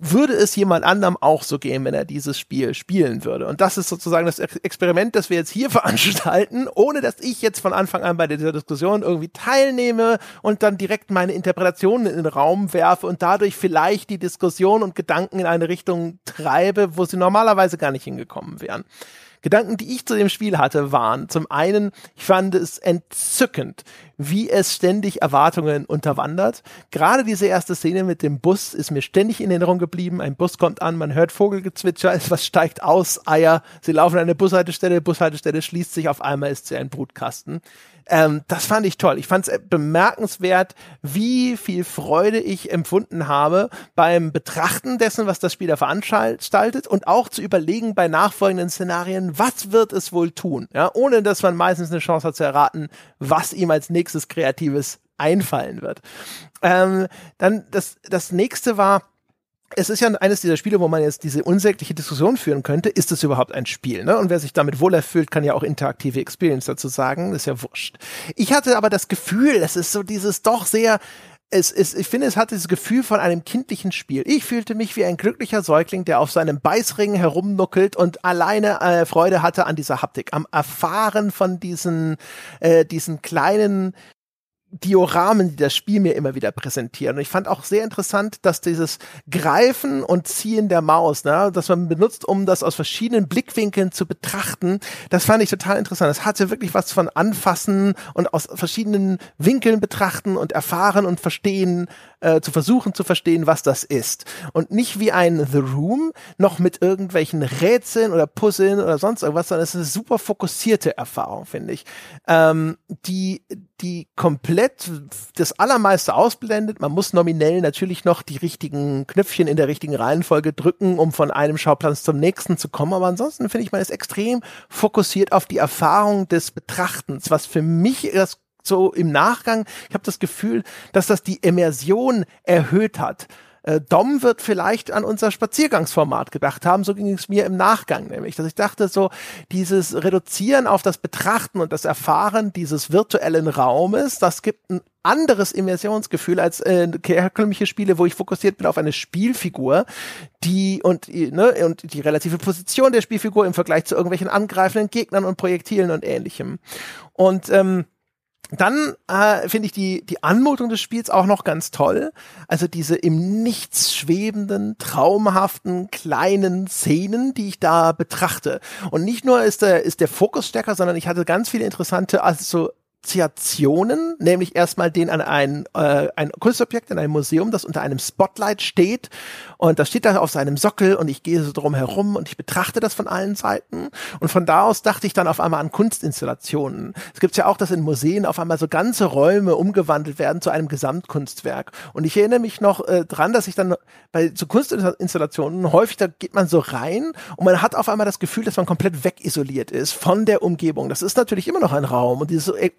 [0.00, 3.46] würde es jemand anderem auch so gehen, wenn er dieses Spiel spielen würde.
[3.46, 7.60] Und das ist sozusagen das Experiment, das wir jetzt hier veranstalten, ohne dass ich jetzt
[7.60, 12.26] von Anfang an bei dieser Diskussion irgendwie teilnehme und dann direkt meine Interpretationen in den
[12.26, 17.16] Raum werfe und dadurch vielleicht die Diskussion und Gedanken in eine Richtung treibe, wo sie
[17.16, 18.84] normalerweise gar nicht hingekommen wären.
[19.46, 23.84] Gedanken, die ich zu dem Spiel hatte, waren zum einen, ich fand es entzückend,
[24.16, 26.64] wie es ständig Erwartungen unterwandert.
[26.90, 30.20] Gerade diese erste Szene mit dem Bus ist mir ständig in Erinnerung geblieben.
[30.20, 34.34] Ein Bus kommt an, man hört Vogelgezwitscher, etwas steigt aus, Eier, sie laufen an eine
[34.34, 37.60] Bushaltestelle, Bushaltestelle schließt sich, auf einmal ist sie ein Brutkasten.
[38.08, 39.18] Ähm, das fand ich toll.
[39.18, 45.52] Ich fand es bemerkenswert, wie viel Freude ich empfunden habe beim Betrachten dessen, was das
[45.52, 50.68] Spiel da veranstaltet und auch zu überlegen bei nachfolgenden Szenarien, was wird es wohl tun?
[50.72, 52.88] Ja, ohne dass man meistens eine Chance hat zu erraten,
[53.18, 56.00] was ihm als nächstes Kreatives einfallen wird.
[56.62, 59.02] Ähm, dann das, das nächste war,
[59.74, 63.10] es ist ja eines dieser Spiele, wo man jetzt diese unsägliche Diskussion führen könnte, ist
[63.10, 64.04] es überhaupt ein Spiel?
[64.04, 64.16] Ne?
[64.16, 67.46] Und wer sich damit wohl erfüllt, kann ja auch interaktive Experience dazu sagen, das ist
[67.46, 67.96] ja wurscht.
[68.36, 71.00] Ich hatte aber das Gefühl, es ist so dieses doch sehr,
[71.50, 74.22] es ist, ich finde, es hat dieses Gefühl von einem kindlichen Spiel.
[74.26, 79.06] Ich fühlte mich wie ein glücklicher Säugling, der auf seinem Beißring herumnuckelt und alleine äh,
[79.06, 82.16] Freude hatte an dieser Haptik, am Erfahren von diesen,
[82.60, 83.94] äh, diesen kleinen
[84.70, 87.16] Dioramen, die das Spiel mir immer wieder präsentieren.
[87.16, 88.98] Und ich fand auch sehr interessant, dass dieses
[89.30, 94.06] Greifen und Ziehen der Maus, ne, das man benutzt, um das aus verschiedenen Blickwinkeln zu
[94.06, 96.10] betrachten, das fand ich total interessant.
[96.10, 101.86] Es hatte wirklich was von Anfassen und aus verschiedenen Winkeln betrachten und erfahren und verstehen,
[102.20, 104.24] äh, zu versuchen zu verstehen, was das ist.
[104.52, 109.48] Und nicht wie ein The Room, noch mit irgendwelchen Rätseln oder Puzzeln oder sonst irgendwas,
[109.48, 111.84] sondern es ist eine super fokussierte Erfahrung, finde ich.
[112.26, 113.44] Ähm, die,
[113.80, 114.90] die komplett
[115.34, 116.80] das Allermeiste ausblendet.
[116.80, 121.30] Man muss nominell natürlich noch die richtigen Knöpfchen in der richtigen Reihenfolge drücken, um von
[121.30, 122.94] einem Schauplatz zum nächsten zu kommen.
[122.94, 127.62] Aber ansonsten finde ich, man ist extrem fokussiert auf die Erfahrung des Betrachtens, was für
[127.62, 130.62] mich das so im Nachgang, ich habe das Gefühl,
[130.92, 133.28] dass das die Immersion erhöht hat.
[133.66, 138.06] Äh, Dom wird vielleicht an unser Spaziergangsformat gedacht haben, so ging es mir im Nachgang
[138.06, 139.10] nämlich, dass ich dachte so,
[139.50, 145.52] dieses Reduzieren auf das Betrachten und das Erfahren dieses virtuellen Raumes, das gibt ein anderes
[145.52, 149.84] Immersionsgefühl als äh, herkömmliche Spiele, wo ich fokussiert bin auf eine Spielfigur,
[150.42, 155.24] die und ne, und die relative Position der Spielfigur im Vergleich zu irgendwelchen angreifenden Gegnern
[155.24, 156.58] und Projektilen und ähnlichem.
[157.12, 157.84] Und ähm,
[158.50, 162.12] dann äh, finde ich die, die Anmutung des Spiels auch noch ganz toll.
[162.48, 168.60] Also diese im Nichts schwebenden, traumhaften, kleinen Szenen, die ich da betrachte.
[168.90, 172.22] Und nicht nur ist der, ist der Fokus stärker, sondern ich hatte ganz viele interessante,
[172.22, 172.70] also
[173.06, 178.00] Assoziationen, nämlich erstmal den an ein, äh, ein Kunstobjekt in einem Museum, das unter einem
[178.00, 179.10] Spotlight steht
[179.58, 182.36] und das steht da auf seinem Sockel und ich gehe so drum herum und ich
[182.36, 185.70] betrachte das von allen Seiten und von da aus dachte ich dann auf einmal an
[185.70, 186.94] Kunstinstallationen.
[187.14, 190.50] Es gibt ja auch, dass in Museen auf einmal so ganze Räume umgewandelt werden zu
[190.50, 193.76] einem Gesamtkunstwerk und ich erinnere mich noch äh, dran, dass ich dann
[194.10, 198.18] bei so Kunstinstallationen häufig, da geht man so rein und man hat auf einmal das
[198.18, 200.88] Gefühl, dass man komplett wegisoliert ist von der Umgebung.
[200.88, 202.72] Das ist natürlich immer noch ein Raum und dieses sich,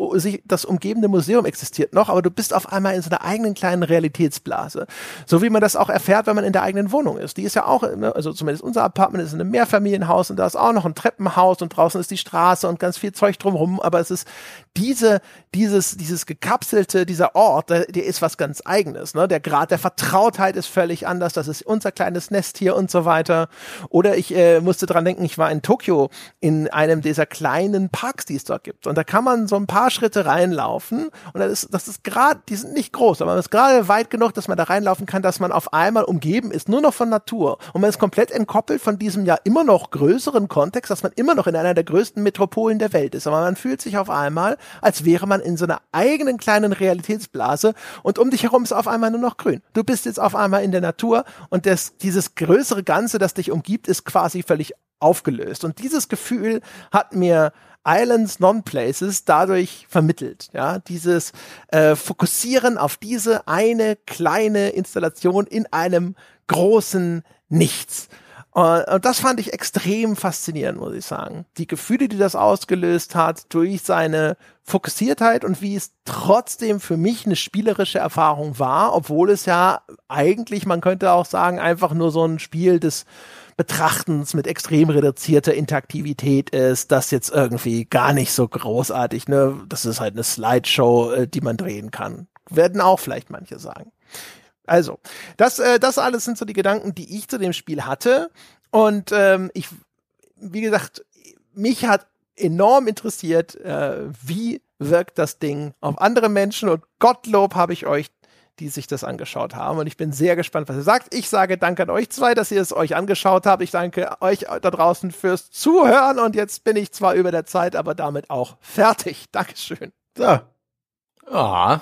[0.45, 3.84] das umgebende Museum existiert noch, aber du bist auf einmal in so einer eigenen kleinen
[3.84, 4.88] Realitätsblase.
[5.26, 7.38] So wie man das auch erfährt, wenn man in der eigenen Wohnung ist.
[7.38, 10.45] Die ist ja auch, ne, also zumindest unser Apartment ist in einem Mehrfamilienhaus und da
[10.45, 13.80] ist auch noch ein Treppenhaus und draußen ist die Straße und ganz viel Zeug drumherum,
[13.80, 14.28] aber es ist
[14.76, 15.22] diese,
[15.53, 19.28] dieses, dieses gekapselte, dieser Ort, der, der ist was ganz eigenes, ne?
[19.28, 23.05] Der Grad der Vertrautheit ist völlig anders, das ist unser kleines Nest hier und so
[23.05, 23.49] weiter.
[23.89, 26.09] Oder ich äh, musste dran denken, ich war in Tokio
[26.39, 29.68] in einem dieser kleinen Parks, die es dort gibt und da kann man so ein
[29.68, 31.10] paar Schritte reinlaufen.
[31.34, 34.10] Und das ist, das ist gerade, die sind nicht groß, aber man ist gerade weit
[34.10, 37.10] genug, dass man da reinlaufen kann, dass man auf einmal umgeben ist, nur noch von
[37.10, 37.58] Natur.
[37.74, 41.36] Und man ist komplett entkoppelt von diesem ja immer noch größeren Kontext, dass man immer
[41.36, 44.58] noch in einer der größten Metropolen der Welt ist, aber man fühlt sich auf einmal,
[44.82, 47.74] als wäre man in so einer eigenen kleinen Realitätsblase.
[48.04, 49.62] Und um dich herum ist auf einmal nur noch grün.
[49.74, 51.26] Du bist jetzt auf einmal in der Natur.
[51.50, 55.64] Und das, dieses größere Ganze, das dich umgibt, ist quasi völlig aufgelöst.
[55.64, 57.52] Und dieses Gefühl hat mir
[57.88, 60.50] Islands Non-Places dadurch vermittelt.
[60.54, 61.32] Ja, dieses
[61.70, 66.16] äh, Fokussieren auf diese eine kleine Installation in einem
[66.48, 68.10] großen Nichts.
[68.52, 71.45] Und das fand ich extrem faszinierend, muss ich sagen.
[71.58, 77.28] Die Gefühle, die das ausgelöst hat, durch seine Fokussiertheit und wie es trotzdem für mich
[77.28, 82.26] eine spielerische Erfahrung war, obwohl es ja eigentlich, man könnte auch sagen, einfach nur so
[82.26, 83.06] ein Spiel des
[83.58, 89.60] Betrachtens mit extrem reduzierter Interaktivität ist, das jetzt irgendwie gar nicht so großartig, ne?
[89.68, 92.28] Das ist halt eine Slideshow, äh, die man drehen kann.
[92.49, 93.91] Werden auch vielleicht manche sagen.
[94.68, 94.99] Also,
[95.38, 98.30] das, äh, das alles sind so die Gedanken, die ich zu dem Spiel hatte.
[98.70, 99.70] Und ähm, ich,
[100.36, 101.03] wie gesagt,
[101.53, 102.05] mich hat
[102.36, 108.12] enorm interessiert, äh, wie wirkt das Ding auf andere Menschen und Gottlob habe ich euch
[108.60, 109.80] die sich das angeschaut haben.
[109.80, 111.14] Und ich bin sehr gespannt, was ihr sagt.
[111.14, 113.62] Ich sage Danke an euch zwei, dass ihr es euch angeschaut habt.
[113.62, 116.20] Ich danke euch da draußen fürs Zuhören.
[116.20, 119.26] Und jetzt bin ich zwar über der Zeit, aber damit auch fertig.
[119.32, 119.91] Dankeschön.
[120.18, 120.39] So.
[121.30, 121.80] Ah,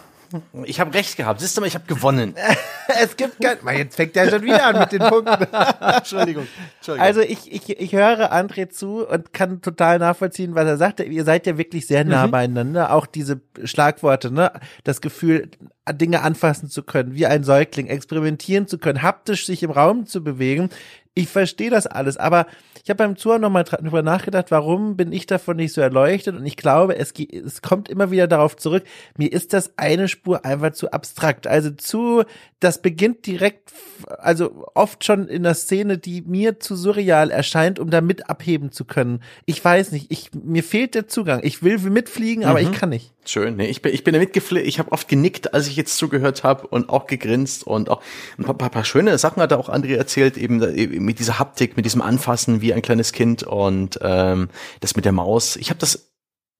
[0.64, 1.40] ich habe recht gehabt.
[1.40, 2.36] Siehst du mal, ich habe gewonnen.
[3.02, 3.58] es gibt kein.
[3.78, 5.48] Jetzt fängt der schon wieder an mit den Punkten.
[5.82, 6.48] Entschuldigung.
[6.78, 7.06] Entschuldigung.
[7.06, 11.00] Also ich, ich, ich höre André zu und kann total nachvollziehen, was er sagt.
[11.00, 12.32] Ihr seid ja wirklich sehr nah mhm.
[12.32, 12.94] beieinander.
[12.94, 14.52] Auch diese Schlagworte, ne?
[14.84, 15.50] Das Gefühl,
[15.92, 20.24] Dinge anfassen zu können, wie ein Säugling, experimentieren zu können, haptisch sich im Raum zu
[20.24, 20.70] bewegen
[21.18, 22.46] Ich verstehe das alles, aber
[22.84, 26.46] ich habe beim Zuhören nochmal drüber nachgedacht, warum bin ich davon nicht so erleuchtet und
[26.46, 28.84] ich glaube, es, es kommt immer wieder darauf zurück,
[29.18, 32.24] mir ist das eine Spur einfach zu abstrakt, also zu,
[32.60, 33.72] das beginnt direkt,
[34.18, 38.84] also oft schon in der Szene, die mir zu surreal erscheint, um damit abheben zu
[38.84, 39.22] können.
[39.46, 41.40] Ich weiß nicht, ich, mir fehlt der Zugang.
[41.44, 42.72] Ich will mitfliegen, aber Mhm.
[42.72, 43.14] ich kann nicht.
[43.28, 45.98] Schön, nee, ich bin, ich bin da mitgeflickt, ich habe oft genickt, als ich jetzt
[45.98, 48.02] zugehört habe und auch gegrinst und auch
[48.38, 51.78] ein paar, paar, paar schöne Sachen hat auch André erzählt, eben, eben mit dieser Haptik,
[51.78, 54.50] mit diesem Anfassen wie ein kleines Kind und ähm,
[54.80, 55.56] das mit der Maus.
[55.56, 56.12] Ich habe das,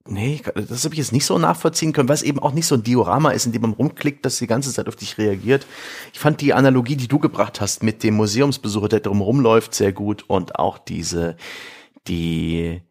[0.08, 2.76] nee, das habe ich jetzt nicht so nachvollziehen können, weil es eben auch nicht so
[2.76, 5.66] ein Diorama ist, in dem man rumklickt, das die ganze Zeit auf dich reagiert.
[6.14, 9.92] Ich fand die Analogie, die du gebracht hast mit dem Museumsbesucher, der drum rumläuft, sehr
[9.92, 11.36] gut und auch diese,
[12.08, 12.82] die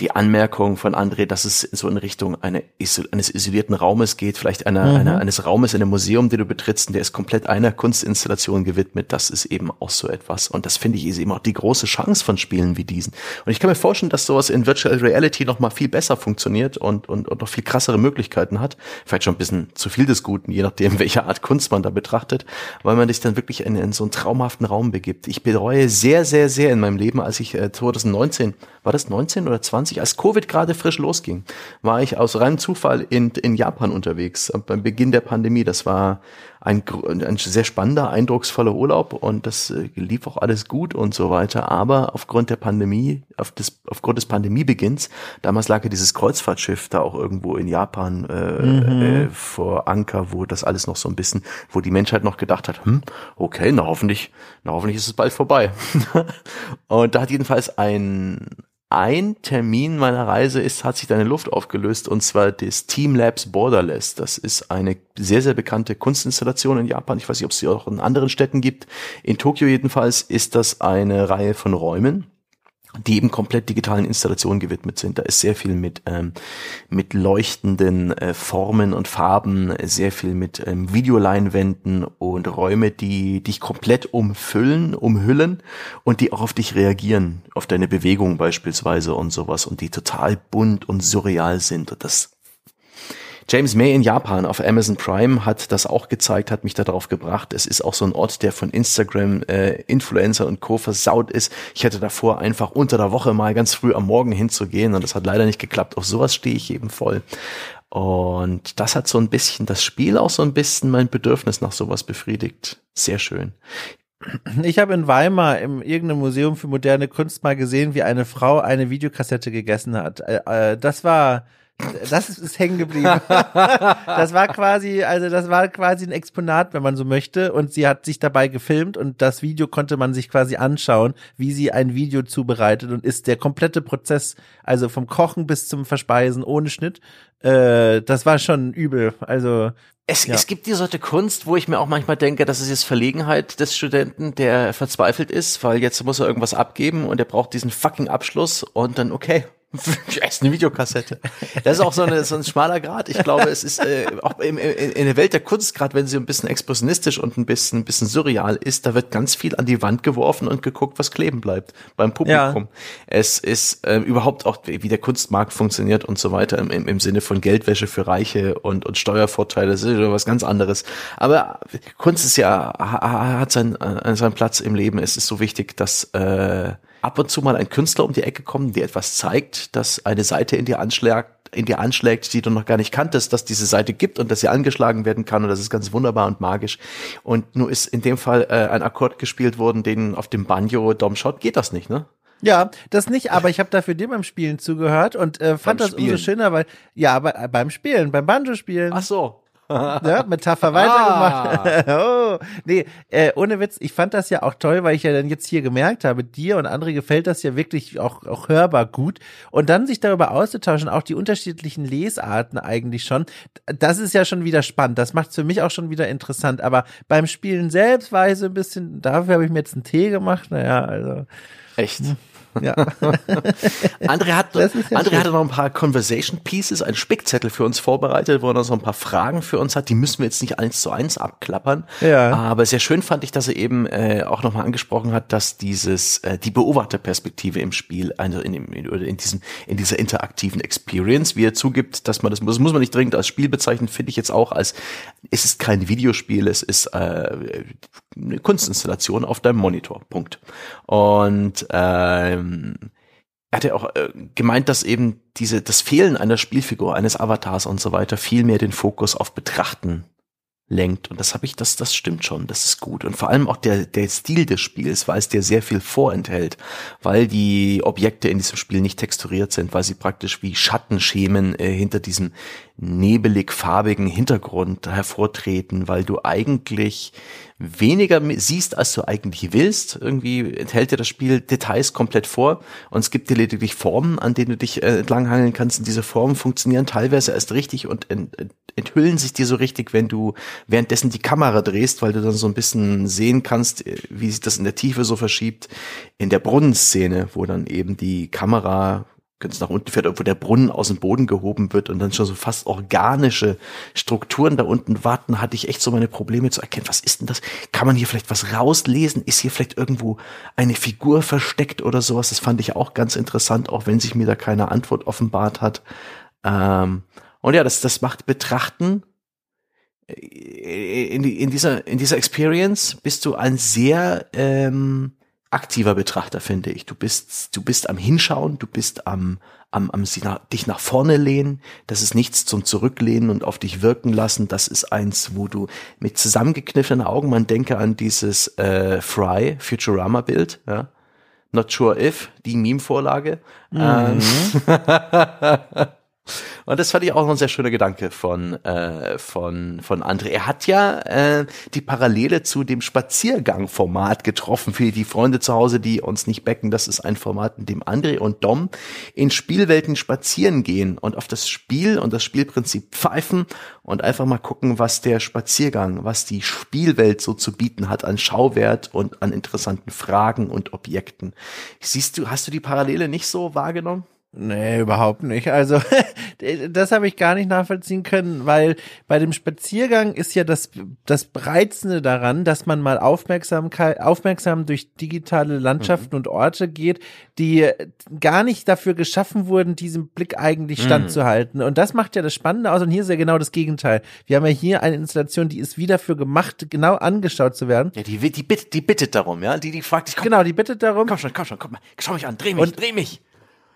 [0.00, 2.62] die Anmerkung von André, dass es so in Richtung eine,
[3.10, 4.96] eines isolierten Raumes geht, vielleicht einer, Mhm.
[4.96, 8.62] einer, eines Raumes in einem Museum, den du betrittst, und der ist komplett einer Kunstinstallation
[8.62, 9.12] gewidmet.
[9.12, 10.48] Das ist eben auch so etwas.
[10.48, 13.12] Und das finde ich ist eben auch die große Chance von Spielen wie diesen.
[13.44, 16.76] Und ich kann mir vorstellen, dass sowas in Virtual Reality noch mal viel besser funktioniert
[16.76, 18.76] und, und, und noch viel krassere Möglichkeiten hat.
[19.04, 21.90] Vielleicht schon ein bisschen zu viel des Guten, je nachdem, welche Art Kunst man da
[21.90, 22.46] betrachtet,
[22.84, 25.26] weil man sich dann wirklich in, in so einen traumhaften Raum begibt.
[25.26, 29.46] Ich bereue sehr, sehr, sehr in meinem Leben, als ich äh, 2019, war das 19
[29.48, 31.44] oder 20, als Covid gerade frisch losging,
[31.82, 35.64] war ich aus reinem Zufall in, in Japan unterwegs, äh, beim Beginn der Pandemie.
[35.64, 36.20] Das war
[36.60, 41.30] ein, ein sehr spannender, eindrucksvoller Urlaub und das äh, lief auch alles gut und so
[41.30, 41.70] weiter.
[41.70, 45.08] Aber aufgrund der Pandemie, auf des, aufgrund des Pandemiebeginns,
[45.42, 50.46] damals lag ja dieses Kreuzfahrtschiff da auch irgendwo in Japan äh, äh, vor Anker, wo
[50.46, 53.02] das alles noch so ein bisschen, wo die Menschheit noch gedacht hat, hm,
[53.36, 54.32] okay, na hoffentlich,
[54.64, 55.70] na hoffentlich ist es bald vorbei.
[56.88, 58.48] und da hat jedenfalls ein
[58.90, 62.86] ein Termin meiner Reise ist, hat sich da in der Luft aufgelöst und zwar das
[62.86, 64.14] Team Labs Borderless.
[64.14, 67.18] Das ist eine sehr, sehr bekannte Kunstinstallation in Japan.
[67.18, 68.86] Ich weiß nicht, ob es sie auch in anderen Städten gibt.
[69.22, 72.26] In Tokio jedenfalls ist das eine Reihe von Räumen
[73.06, 75.18] die eben komplett digitalen Installationen gewidmet sind.
[75.18, 76.32] Da ist sehr viel mit, ähm,
[76.88, 83.60] mit leuchtenden äh, Formen und Farben, sehr viel mit ähm, Videoleinwänden und Räume, die dich
[83.60, 85.62] komplett umfüllen, umhüllen
[86.04, 90.38] und die auch auf dich reagieren, auf deine Bewegung beispielsweise und sowas und die total
[90.50, 91.92] bunt und surreal sind.
[91.92, 92.37] Und das
[93.50, 97.08] James May in Japan auf Amazon Prime hat das auch gezeigt, hat mich da drauf
[97.08, 97.54] gebracht.
[97.54, 100.76] Es ist auch so ein Ort, der von Instagram äh, Influencer und Co.
[100.76, 101.50] versaut ist.
[101.74, 105.14] Ich hätte davor einfach unter der Woche mal ganz früh am Morgen hinzugehen und das
[105.14, 105.96] hat leider nicht geklappt.
[105.96, 107.22] Auf sowas stehe ich eben voll.
[107.88, 111.72] Und das hat so ein bisschen, das Spiel auch so ein bisschen mein Bedürfnis nach
[111.72, 112.82] sowas befriedigt.
[112.92, 113.52] Sehr schön.
[114.62, 118.58] Ich habe in Weimar im irgendeinem Museum für moderne Kunst mal gesehen, wie eine Frau
[118.60, 120.20] eine Videokassette gegessen hat.
[120.20, 121.46] Äh, äh, das war
[122.10, 123.20] das ist, ist hängen geblieben.
[123.28, 127.52] das war quasi, also das war quasi ein Exponat, wenn man so möchte.
[127.52, 131.52] Und sie hat sich dabei gefilmt und das Video konnte man sich quasi anschauen, wie
[131.52, 136.42] sie ein Video zubereitet und ist der komplette Prozess, also vom Kochen bis zum Verspeisen
[136.42, 137.00] ohne Schnitt.
[137.40, 139.14] Äh, das war schon übel.
[139.20, 139.70] Also
[140.08, 140.34] Es, Ja.
[140.34, 143.60] es gibt die Sorte Kunst, wo ich mir auch manchmal denke, das ist jetzt Verlegenheit
[143.60, 147.70] des Studenten, der verzweifelt ist, weil jetzt muss er irgendwas abgeben und er braucht diesen
[147.70, 149.44] fucking Abschluss und dann, okay,
[150.08, 151.20] ich esse eine Videokassette.
[151.62, 153.10] Das ist auch so, eine, so ein schmaler Grad.
[153.10, 156.06] Ich glaube, es ist äh, auch im, in, in der Welt der Kunst, gerade wenn
[156.06, 159.54] sie ein bisschen expressionistisch und ein bisschen, ein bisschen surreal ist, da wird ganz viel
[159.56, 162.68] an die Wand geworfen und geguckt, was kleben bleibt beim Publikum.
[163.08, 166.98] Es ist äh, überhaupt auch, wie der Kunstmarkt funktioniert und so weiter, im, im, im
[166.98, 170.84] Sinne von Geldwäsche für Reiche und, und Steuervorteile, das ist ja was ganz anderes.
[171.16, 171.60] Aber
[171.96, 174.98] Kunst ist ja, ha- ha- hat seinen, äh, seinen Platz im Leben.
[174.98, 176.72] Es ist so wichtig, dass äh,
[177.02, 180.24] ab und zu mal ein Künstler um die Ecke kommt, der etwas zeigt, dass eine
[180.24, 183.64] Seite in dir anschlägt, in dir anschlägt, die du noch gar nicht kanntest, dass diese
[183.64, 186.78] Seite gibt und dass sie angeschlagen werden kann und das ist ganz wunderbar und magisch.
[187.22, 190.92] Und nur ist in dem Fall äh, ein Akkord gespielt worden, den auf dem Banjo
[190.92, 192.04] Dom Shot geht das nicht, ne?
[192.40, 195.88] Ja, das nicht, aber ich habe dafür dir beim Spielen zugehört und äh, fand Beim
[195.88, 196.18] das umso Spielen?
[196.18, 198.92] schöner, weil, ja, aber, äh, beim Spielen, beim Banjo-Spielen.
[198.92, 199.42] Ach so.
[199.70, 201.88] Ja, Metapher weitergemacht.
[201.88, 205.28] oh, nee, äh, ohne Witz, ich fand das ja auch toll, weil ich ja dann
[205.28, 209.18] jetzt hier gemerkt habe, dir und andere gefällt das ja wirklich auch, auch hörbar gut.
[209.50, 213.26] Und dann sich darüber auszutauschen, auch die unterschiedlichen Lesarten eigentlich schon,
[213.66, 214.98] das ist ja schon wieder spannend.
[214.98, 216.62] Das macht es für mich auch schon wieder interessant.
[216.62, 219.84] Aber beim Spielen selbst war ich so ein bisschen, dafür habe ich mir jetzt einen
[219.84, 220.50] Tee gemacht.
[220.50, 221.26] Naja, also.
[221.76, 222.02] Echt?
[222.60, 222.74] Ja.
[224.00, 228.42] André hat, ja André hatte noch ein paar Conversation Pieces, einen Spickzettel für uns vorbereitet,
[228.42, 229.88] wo er noch so ein paar Fragen für uns hat.
[229.88, 231.84] Die müssen wir jetzt nicht eins zu eins abklappern.
[232.00, 232.34] Ja.
[232.34, 236.18] Aber sehr schön fand ich, dass er eben äh, auch nochmal angesprochen hat, dass dieses
[236.18, 241.44] äh, die Beobachterperspektive im Spiel, also in, in, in diesem in dieser interaktiven Experience, wie
[241.44, 244.16] er zugibt, dass man das, das muss man nicht dringend als Spiel bezeichnen, finde ich
[244.16, 244.74] jetzt auch als
[245.30, 247.64] es ist kein Videospiel, es ist äh,
[248.16, 250.02] eine Kunstinstallation auf deinem Monitor.
[250.08, 250.40] Punkt.
[250.86, 252.76] Und ähm,
[253.50, 257.66] er hat ja auch äh, gemeint, dass eben diese, das Fehlen einer Spielfigur, eines Avatars
[257.66, 260.04] und so weiter viel mehr den Fokus auf Betrachten
[260.68, 261.10] lenkt.
[261.10, 263.04] Und das habe ich, das, das stimmt schon, das ist gut.
[263.04, 266.56] Und vor allem auch der, der Stil des Spiels, weil es dir sehr viel vorenthält,
[267.02, 271.72] weil die Objekte in diesem Spiel nicht texturiert sind, weil sie praktisch wie Schattenschemen äh,
[271.72, 272.32] hinter diesem
[272.76, 277.12] nebelig farbigen Hintergrund hervortreten, weil du eigentlich
[277.58, 279.98] weniger siehst, als du eigentlich willst.
[280.00, 284.34] Irgendwie enthält dir das Spiel Details komplett vor und es gibt dir lediglich Formen, an
[284.34, 285.80] denen du dich äh, entlanghangeln kannst.
[285.80, 289.92] Und diese Formen funktionieren teilweise erst richtig und ent, ent- enthüllen sich dir so richtig,
[289.92, 290.34] wenn du
[290.68, 294.40] währenddessen die Kamera drehst, weil du dann so ein bisschen sehen kannst, äh, wie sich
[294.40, 295.68] das in der Tiefe so verschiebt.
[296.16, 299.06] In der Brunnenszene, wo dann eben die Kamera
[299.40, 302.26] ganz nach unten fährt, wo der Brunnen aus dem Boden gehoben wird und dann schon
[302.26, 303.56] so fast organische
[303.94, 307.26] Strukturen da unten warten, hatte ich echt so meine Probleme zu erkennen, was ist denn
[307.26, 307.40] das?
[307.70, 309.22] Kann man hier vielleicht was rauslesen?
[309.24, 310.16] Ist hier vielleicht irgendwo
[310.56, 312.30] eine Figur versteckt oder sowas?
[312.30, 315.82] Das fand ich auch ganz interessant, auch wenn sich mir da keine Antwort offenbart hat.
[316.42, 317.02] Ähm,
[317.40, 319.04] und ja, das, das macht Betrachten
[320.08, 325.12] äh, in, in dieser in dieser Experience bist du ein sehr ähm,
[325.50, 326.86] aktiver Betrachter, finde ich.
[326.86, 329.38] Du bist du bist am Hinschauen, du bist am
[329.70, 331.60] am, am sich nach, dich nach vorne lehnen.
[331.86, 334.48] Das ist nichts zum Zurücklehnen und auf dich wirken lassen.
[334.48, 335.66] Das ist eins, wo du
[335.98, 340.88] mit zusammengekniffenen Augen, man denke an dieses äh, Fry Futurama Bild, ja.
[341.50, 343.38] Not sure if, die Meme-Vorlage.
[343.74, 344.18] Ähm,
[346.64, 350.28] Und das fand ich auch noch ein sehr schöner Gedanke von, äh, von, von André.
[350.28, 355.80] Er hat ja äh, die Parallele zu dem Spaziergang-Format getroffen für die Freunde zu Hause,
[355.80, 356.70] die uns nicht becken.
[356.70, 358.70] Das ist ein Format, in dem André und Dom
[359.14, 363.46] in Spielwelten spazieren gehen und auf das Spiel und das Spielprinzip pfeifen
[363.82, 368.18] und einfach mal gucken, was der Spaziergang, was die Spielwelt so zu bieten hat an
[368.18, 371.32] Schauwert und an interessanten Fragen und Objekten.
[371.80, 374.04] Siehst du, hast du die Parallele nicht so wahrgenommen?
[374.32, 375.48] Nee, überhaupt nicht.
[375.50, 375.80] Also
[376.70, 378.76] das habe ich gar nicht nachvollziehen können, weil
[379.06, 380.70] bei dem Spaziergang ist ja das,
[381.06, 387.00] das Reizende daran, dass man mal Aufmerksamkeit, aufmerksam durch digitale Landschaften und Orte geht,
[387.38, 387.68] die
[388.20, 391.62] gar nicht dafür geschaffen wurden, diesem Blick eigentlich standzuhalten.
[391.62, 392.82] Und das macht ja das Spannende aus.
[392.82, 394.02] Und hier ist ja genau das Gegenteil.
[394.26, 397.92] Wir haben ja hier eine Installation, die ist wie dafür gemacht, genau angeschaut zu werden.
[397.94, 399.56] Ja, die, die, bittet, die bittet darum, ja.
[399.56, 401.06] Die, die fragt dich, komm, Genau, die bittet darum.
[401.08, 403.22] komm schon, komm schon, komm mal, schau mich an, dreh mich, Und- dreh mich.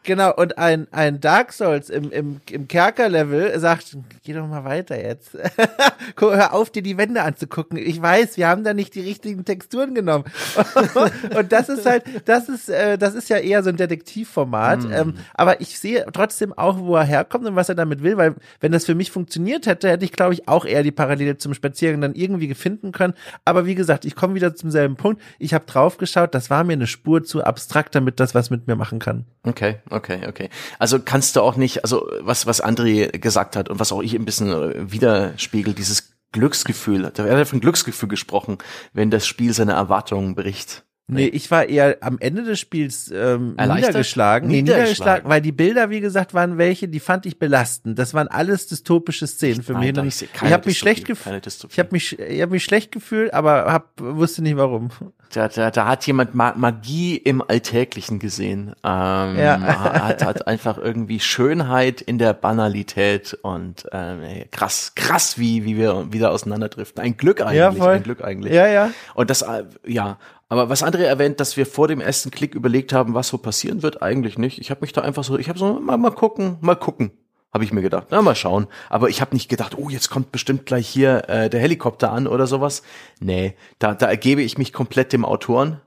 [0.05, 5.01] Genau, und ein, ein Dark Souls im, im, im Kerkerlevel sagt, geh doch mal weiter
[5.01, 5.37] jetzt.
[6.19, 7.79] Hör auf, dir die Wände anzugucken.
[7.79, 10.25] Ich weiß, wir haben da nicht die richtigen Texturen genommen.
[11.37, 14.85] und das ist halt, das ist, äh, das ist ja eher so ein Detektivformat.
[14.93, 18.35] Ähm, aber ich sehe trotzdem auch, wo er herkommt und was er damit will, weil
[18.61, 21.55] wenn das für mich funktioniert hätte, hätte ich, glaube ich, auch eher die Parallele zum
[21.55, 23.15] Spaziergang dann irgendwie finden können.
[23.45, 25.23] Aber wie gesagt, ich komme wieder zum selben Punkt.
[25.39, 28.67] Ich habe drauf geschaut, das war mir eine Spur zu abstrakt, damit das was mit
[28.67, 29.27] mir machen kann.
[29.45, 30.49] Okay, okay, okay.
[30.79, 34.15] Also kannst du auch nicht, also was, was André gesagt hat und was auch ich
[34.15, 38.59] ein bisschen äh, widerspiegelt, dieses Glücksgefühl, da wird von Glücksgefühl gesprochen,
[38.93, 40.85] wenn das Spiel seine Erwartungen bricht.
[41.09, 44.49] Nee, ich war eher am Ende des Spiels ähm, niedergeschlagen.
[44.49, 44.63] Nee, Niedergeschlagen.
[44.63, 47.99] niedergeschlagen, weil die Bilder, wie gesagt, waren welche, die fand ich belastend.
[47.99, 50.23] Das waren alles dystopische Szenen für Nein, mich.
[50.23, 51.47] ich ich habe mich schlecht gefühlt.
[51.47, 54.91] Ich habe mich, ich habe mich schlecht gefühlt, aber hab, wusste nicht warum.
[55.33, 58.75] Da, da, da hat jemand Ma Magie im Alltäglichen gesehen.
[58.85, 59.61] Ähm, Ja.
[60.09, 64.21] hat, hat einfach irgendwie Schönheit in der Banalität und ähm,
[64.51, 67.03] krass, krass, wie, wie wir wieder auseinanderdriften.
[67.03, 67.95] Ein Glück eigentlich, Ja, voll.
[67.95, 68.53] ein Glück eigentlich.
[68.53, 68.91] Ja, ja.
[69.15, 70.19] Und das, äh, ja,
[70.49, 73.83] aber was André erwähnt, dass wir vor dem ersten Klick überlegt haben, was so passieren
[73.83, 74.59] wird, eigentlich nicht.
[74.61, 77.11] Ich habe mich da einfach so, ich habe so, mal, mal gucken, mal gucken,
[77.53, 78.07] habe ich mir gedacht.
[78.11, 78.67] Na, mal schauen.
[78.89, 82.27] Aber ich habe nicht gedacht, oh, jetzt kommt bestimmt gleich hier äh, der Helikopter an
[82.27, 82.83] oder sowas.
[83.21, 85.81] Nee, da, da ergebe ich mich komplett dem Autoren.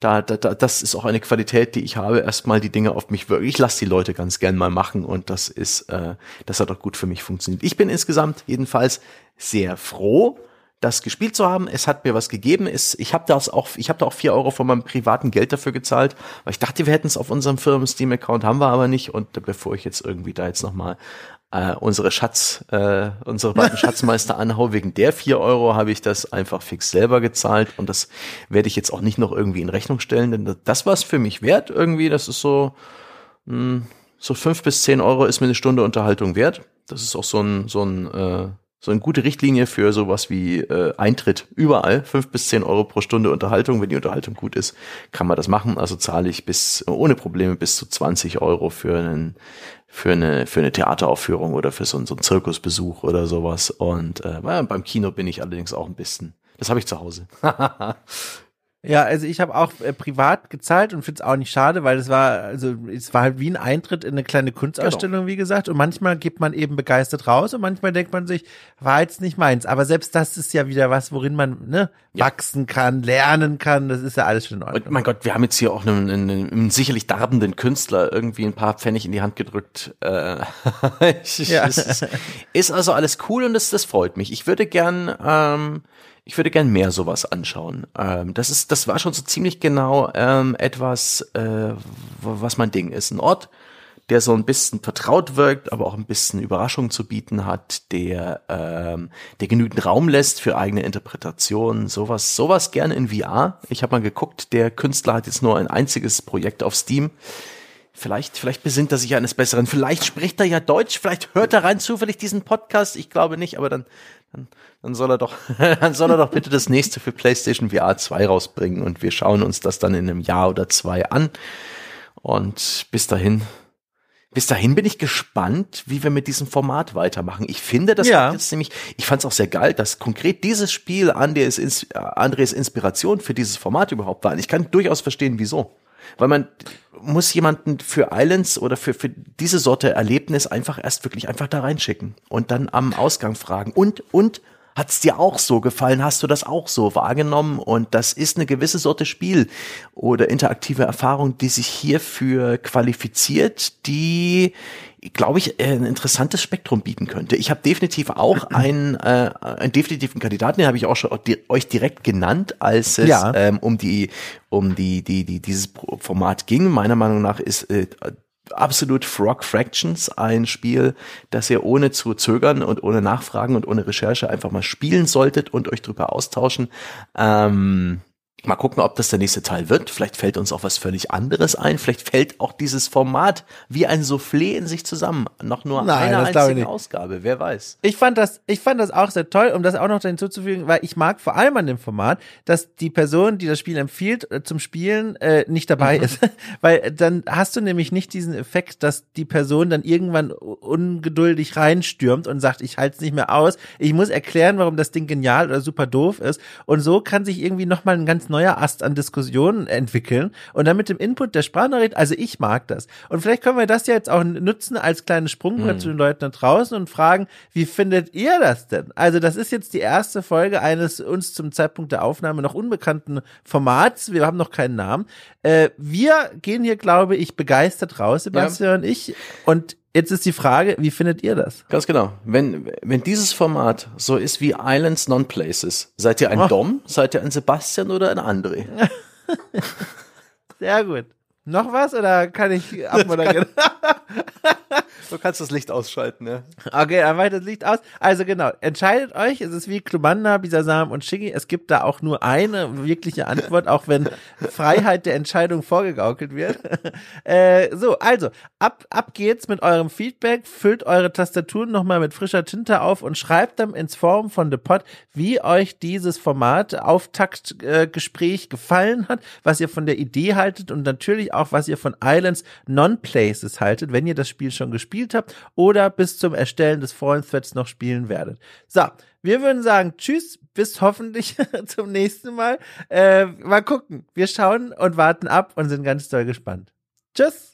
[0.00, 3.10] Da, da, da, das ist auch eine Qualität, die ich habe, erstmal die Dinge auf
[3.10, 3.44] mich wirken.
[3.44, 6.80] Ich lasse die Leute ganz gern mal machen und das ist, äh, das hat auch
[6.80, 7.62] gut für mich funktioniert.
[7.62, 9.00] Ich bin insgesamt jedenfalls
[9.36, 10.40] sehr froh,
[10.82, 11.68] das gespielt zu haben.
[11.68, 12.66] Es hat mir was gegeben.
[12.66, 15.52] Es, ich habe das auch, ich habe da auch vier Euro von meinem privaten Geld
[15.52, 18.66] dafür gezahlt, weil ich dachte, wir hätten es auf unserem Firmen Steam Account, haben wir
[18.66, 19.14] aber nicht.
[19.14, 20.96] Und bevor ich jetzt irgendwie da jetzt noch mal
[21.52, 26.32] äh, unsere Schatz, äh, unsere beiden Schatzmeister anhau, wegen der vier Euro habe ich das
[26.32, 28.08] einfach fix selber gezahlt und das
[28.48, 31.20] werde ich jetzt auch nicht noch irgendwie in Rechnung stellen, denn das war es für
[31.20, 32.08] mich wert irgendwie.
[32.08, 32.74] Das ist so
[33.46, 33.86] mh, hm,
[34.18, 36.62] so fünf bis zehn Euro ist mir eine Stunde Unterhaltung wert.
[36.88, 38.48] Das ist auch so ein so ein äh,
[38.84, 42.02] so eine gute Richtlinie für sowas wie äh, Eintritt überall.
[42.02, 43.80] Fünf bis zehn Euro pro Stunde Unterhaltung.
[43.80, 44.74] Wenn die Unterhaltung gut ist,
[45.12, 45.78] kann man das machen.
[45.78, 49.36] Also zahle ich bis ohne Probleme bis zu 20 Euro für einen
[49.86, 53.70] für eine für eine Theateraufführung oder für so, einen, so einen Zirkusbesuch oder sowas.
[53.70, 56.34] Und äh, beim Kino bin ich allerdings auch ein bisschen.
[56.58, 57.28] Das habe ich zu Hause.
[58.84, 61.98] Ja, also ich habe auch äh, privat gezahlt und finde es auch nicht schade, weil
[61.98, 65.26] es war, also es war halt wie ein Eintritt in eine kleine Kunstausstellung, genau.
[65.28, 65.68] wie gesagt.
[65.68, 68.44] Und manchmal geht man eben begeistert raus und manchmal denkt man sich,
[68.80, 69.66] war jetzt nicht meins.
[69.66, 72.24] Aber selbst das ist ja wieder was, worin man ne, ja.
[72.24, 73.88] wachsen kann, lernen kann.
[73.88, 74.82] Das ist ja alles schon in Ordnung.
[74.82, 78.44] Und mein Gott, wir haben jetzt hier auch einen, einen, einen sicherlich darbenden Künstler irgendwie
[78.44, 79.94] ein paar Pfennig in die Hand gedrückt.
[80.00, 80.38] Äh,
[81.36, 81.64] ja.
[81.66, 82.04] ist,
[82.52, 84.32] ist also alles cool und das, das freut mich.
[84.32, 85.82] Ich würde gern ähm,
[86.24, 87.86] ich würde gern mehr sowas anschauen.
[87.98, 91.74] Ähm, das ist, das war schon so ziemlich genau ähm, etwas, äh,
[92.20, 93.10] was mein Ding ist.
[93.10, 93.48] Ein Ort,
[94.08, 98.42] der so ein bisschen vertraut wirkt, aber auch ein bisschen Überraschung zu bieten hat, der,
[98.48, 99.10] ähm,
[99.40, 101.88] der genügend Raum lässt für eigene Interpretationen.
[101.88, 103.58] Sowas, sowas gerne in VR.
[103.68, 107.10] Ich habe mal geguckt, der Künstler hat jetzt nur ein einziges Projekt auf Steam.
[107.94, 109.66] Vielleicht, vielleicht besinnt er sich eines Besseren.
[109.66, 110.98] Vielleicht spricht er ja Deutsch.
[110.98, 112.96] Vielleicht hört er rein zufällig diesen Podcast.
[112.96, 113.84] Ich glaube nicht, aber dann,
[114.32, 114.48] dann,
[114.80, 118.26] dann soll er doch, dann soll er doch bitte das nächste für PlayStation VR 2
[118.26, 121.30] rausbringen und wir schauen uns das dann in einem Jahr oder zwei an.
[122.14, 123.42] Und bis dahin,
[124.32, 127.46] bis dahin bin ich gespannt, wie wir mit diesem Format weitermachen.
[127.48, 128.32] Ich finde, das ja.
[128.32, 131.60] jetzt nämlich, ich fand es auch sehr geil, dass konkret dieses Spiel Andres,
[131.94, 134.32] Andres Inspiration für dieses Format überhaupt war.
[134.32, 135.76] Und ich kann durchaus verstehen, wieso.
[136.18, 136.48] Weil man
[137.00, 141.60] muss jemanden für Islands oder für, für diese Sorte Erlebnis einfach erst wirklich einfach da
[141.60, 143.72] reinschicken und dann am Ausgang fragen.
[143.72, 144.40] Und, und,
[144.74, 146.02] Hat's dir auch so gefallen?
[146.02, 147.58] Hast du das auch so wahrgenommen?
[147.58, 149.48] Und das ist eine gewisse Sorte Spiel
[149.94, 154.54] oder interaktive Erfahrung, die sich hierfür qualifiziert, die
[155.12, 157.34] glaube ich, ein interessantes Spektrum bieten könnte.
[157.34, 161.68] Ich habe definitiv auch einen, äh, einen definitiven Kandidaten, den habe ich auch schon euch
[161.68, 163.32] direkt genannt, als es ja.
[163.34, 164.10] ähm, um die
[164.48, 166.68] um die die die dieses Format ging.
[166.68, 167.88] Meiner Meinung nach ist äh,
[168.52, 170.94] absolut Frog Fractions, ein Spiel,
[171.30, 175.52] das ihr ohne zu zögern und ohne Nachfragen und ohne Recherche einfach mal spielen solltet
[175.52, 176.68] und euch drüber austauschen.
[177.16, 178.02] Ähm,
[178.44, 179.88] Mal gucken, ob das der nächste Teil wird.
[179.88, 181.78] Vielleicht fällt uns auch was völlig anderes ein.
[181.78, 185.26] Vielleicht fällt auch dieses Format wie ein Soufflé in sich zusammen.
[185.40, 187.22] Noch nur Nein, eine einzige Ausgabe.
[187.22, 187.78] Wer weiß.
[187.82, 190.80] Ich fand das, ich fand das auch sehr toll, um das auch noch hinzuzufügen, weil
[190.82, 194.42] ich mag vor allem an dem Format, dass die Person, die das Spiel empfiehlt äh,
[194.42, 196.04] zum Spielen, äh, nicht dabei mhm.
[196.04, 196.18] ist.
[196.60, 202.26] weil dann hast du nämlich nicht diesen Effekt, dass die Person dann irgendwann ungeduldig reinstürmt
[202.26, 203.56] und sagt, ich halte es nicht mehr aus.
[203.78, 206.40] Ich muss erklären, warum das Ding genial oder super doof ist.
[206.66, 210.76] Und so kann sich irgendwie nochmal ein ganz neuer Ast an Diskussionen entwickeln und dann
[210.76, 212.88] mit dem Input der Sprachnachricht, also ich mag das.
[213.08, 215.80] Und vielleicht können wir das ja jetzt auch nutzen als kleines Sprungbrett mhm.
[215.80, 218.86] zu den Leuten da draußen und fragen, wie findet ihr das denn?
[218.96, 223.20] Also das ist jetzt die erste Folge eines uns zum Zeitpunkt der Aufnahme noch unbekannten
[223.44, 224.12] Formats.
[224.12, 225.06] Wir haben noch keinen Namen.
[225.42, 228.74] Äh, wir gehen hier, glaube ich, begeistert raus, Sebastian ja.
[228.76, 229.14] und ich.
[229.44, 231.66] Und Jetzt ist die Frage, wie findet ihr das?
[231.68, 232.12] Ganz genau.
[232.24, 236.48] Wenn, wenn dieses Format so ist wie Islands Non-Places, seid ihr ein oh.
[236.48, 238.66] Dom, seid ihr ein Sebastian oder ein André?
[240.58, 241.06] Sehr gut.
[241.44, 243.46] Noch was oder kann ich abmoderieren?
[245.10, 246.42] Du kannst das Licht ausschalten, ja.
[246.72, 247.80] Okay, dann mache ich das Licht aus.
[248.00, 251.30] Also genau, entscheidet euch, es ist wie Klumanda, Bisasam und Shiggy.
[251.30, 256.60] Es gibt da auch nur eine wirkliche Antwort, auch wenn Freiheit der Entscheidung vorgegaukelt wird.
[257.24, 260.46] äh, so, also, ab, ab geht's mit eurem Feedback.
[260.46, 264.56] Füllt eure Tastaturen nochmal mit frischer Tinte auf und schreibt dann ins Forum von The
[264.56, 264.82] Pod,
[265.12, 270.84] wie euch dieses Format Auftaktgespräch äh, gefallen hat, was ihr von der Idee haltet und
[270.84, 275.34] natürlich auch, was ihr von Islands Non-Places haltet, wenn ihr das Spiel schon gespielt habt
[275.54, 278.38] oder bis zum Erstellen des Foreign Threads noch spielen werdet.
[278.68, 278.86] So,
[279.22, 282.58] wir würden sagen, tschüss, bis hoffentlich zum nächsten Mal.
[282.88, 284.06] Äh, mal gucken.
[284.14, 286.72] Wir schauen und warten ab und sind ganz doll gespannt.
[287.14, 287.51] Tschüss.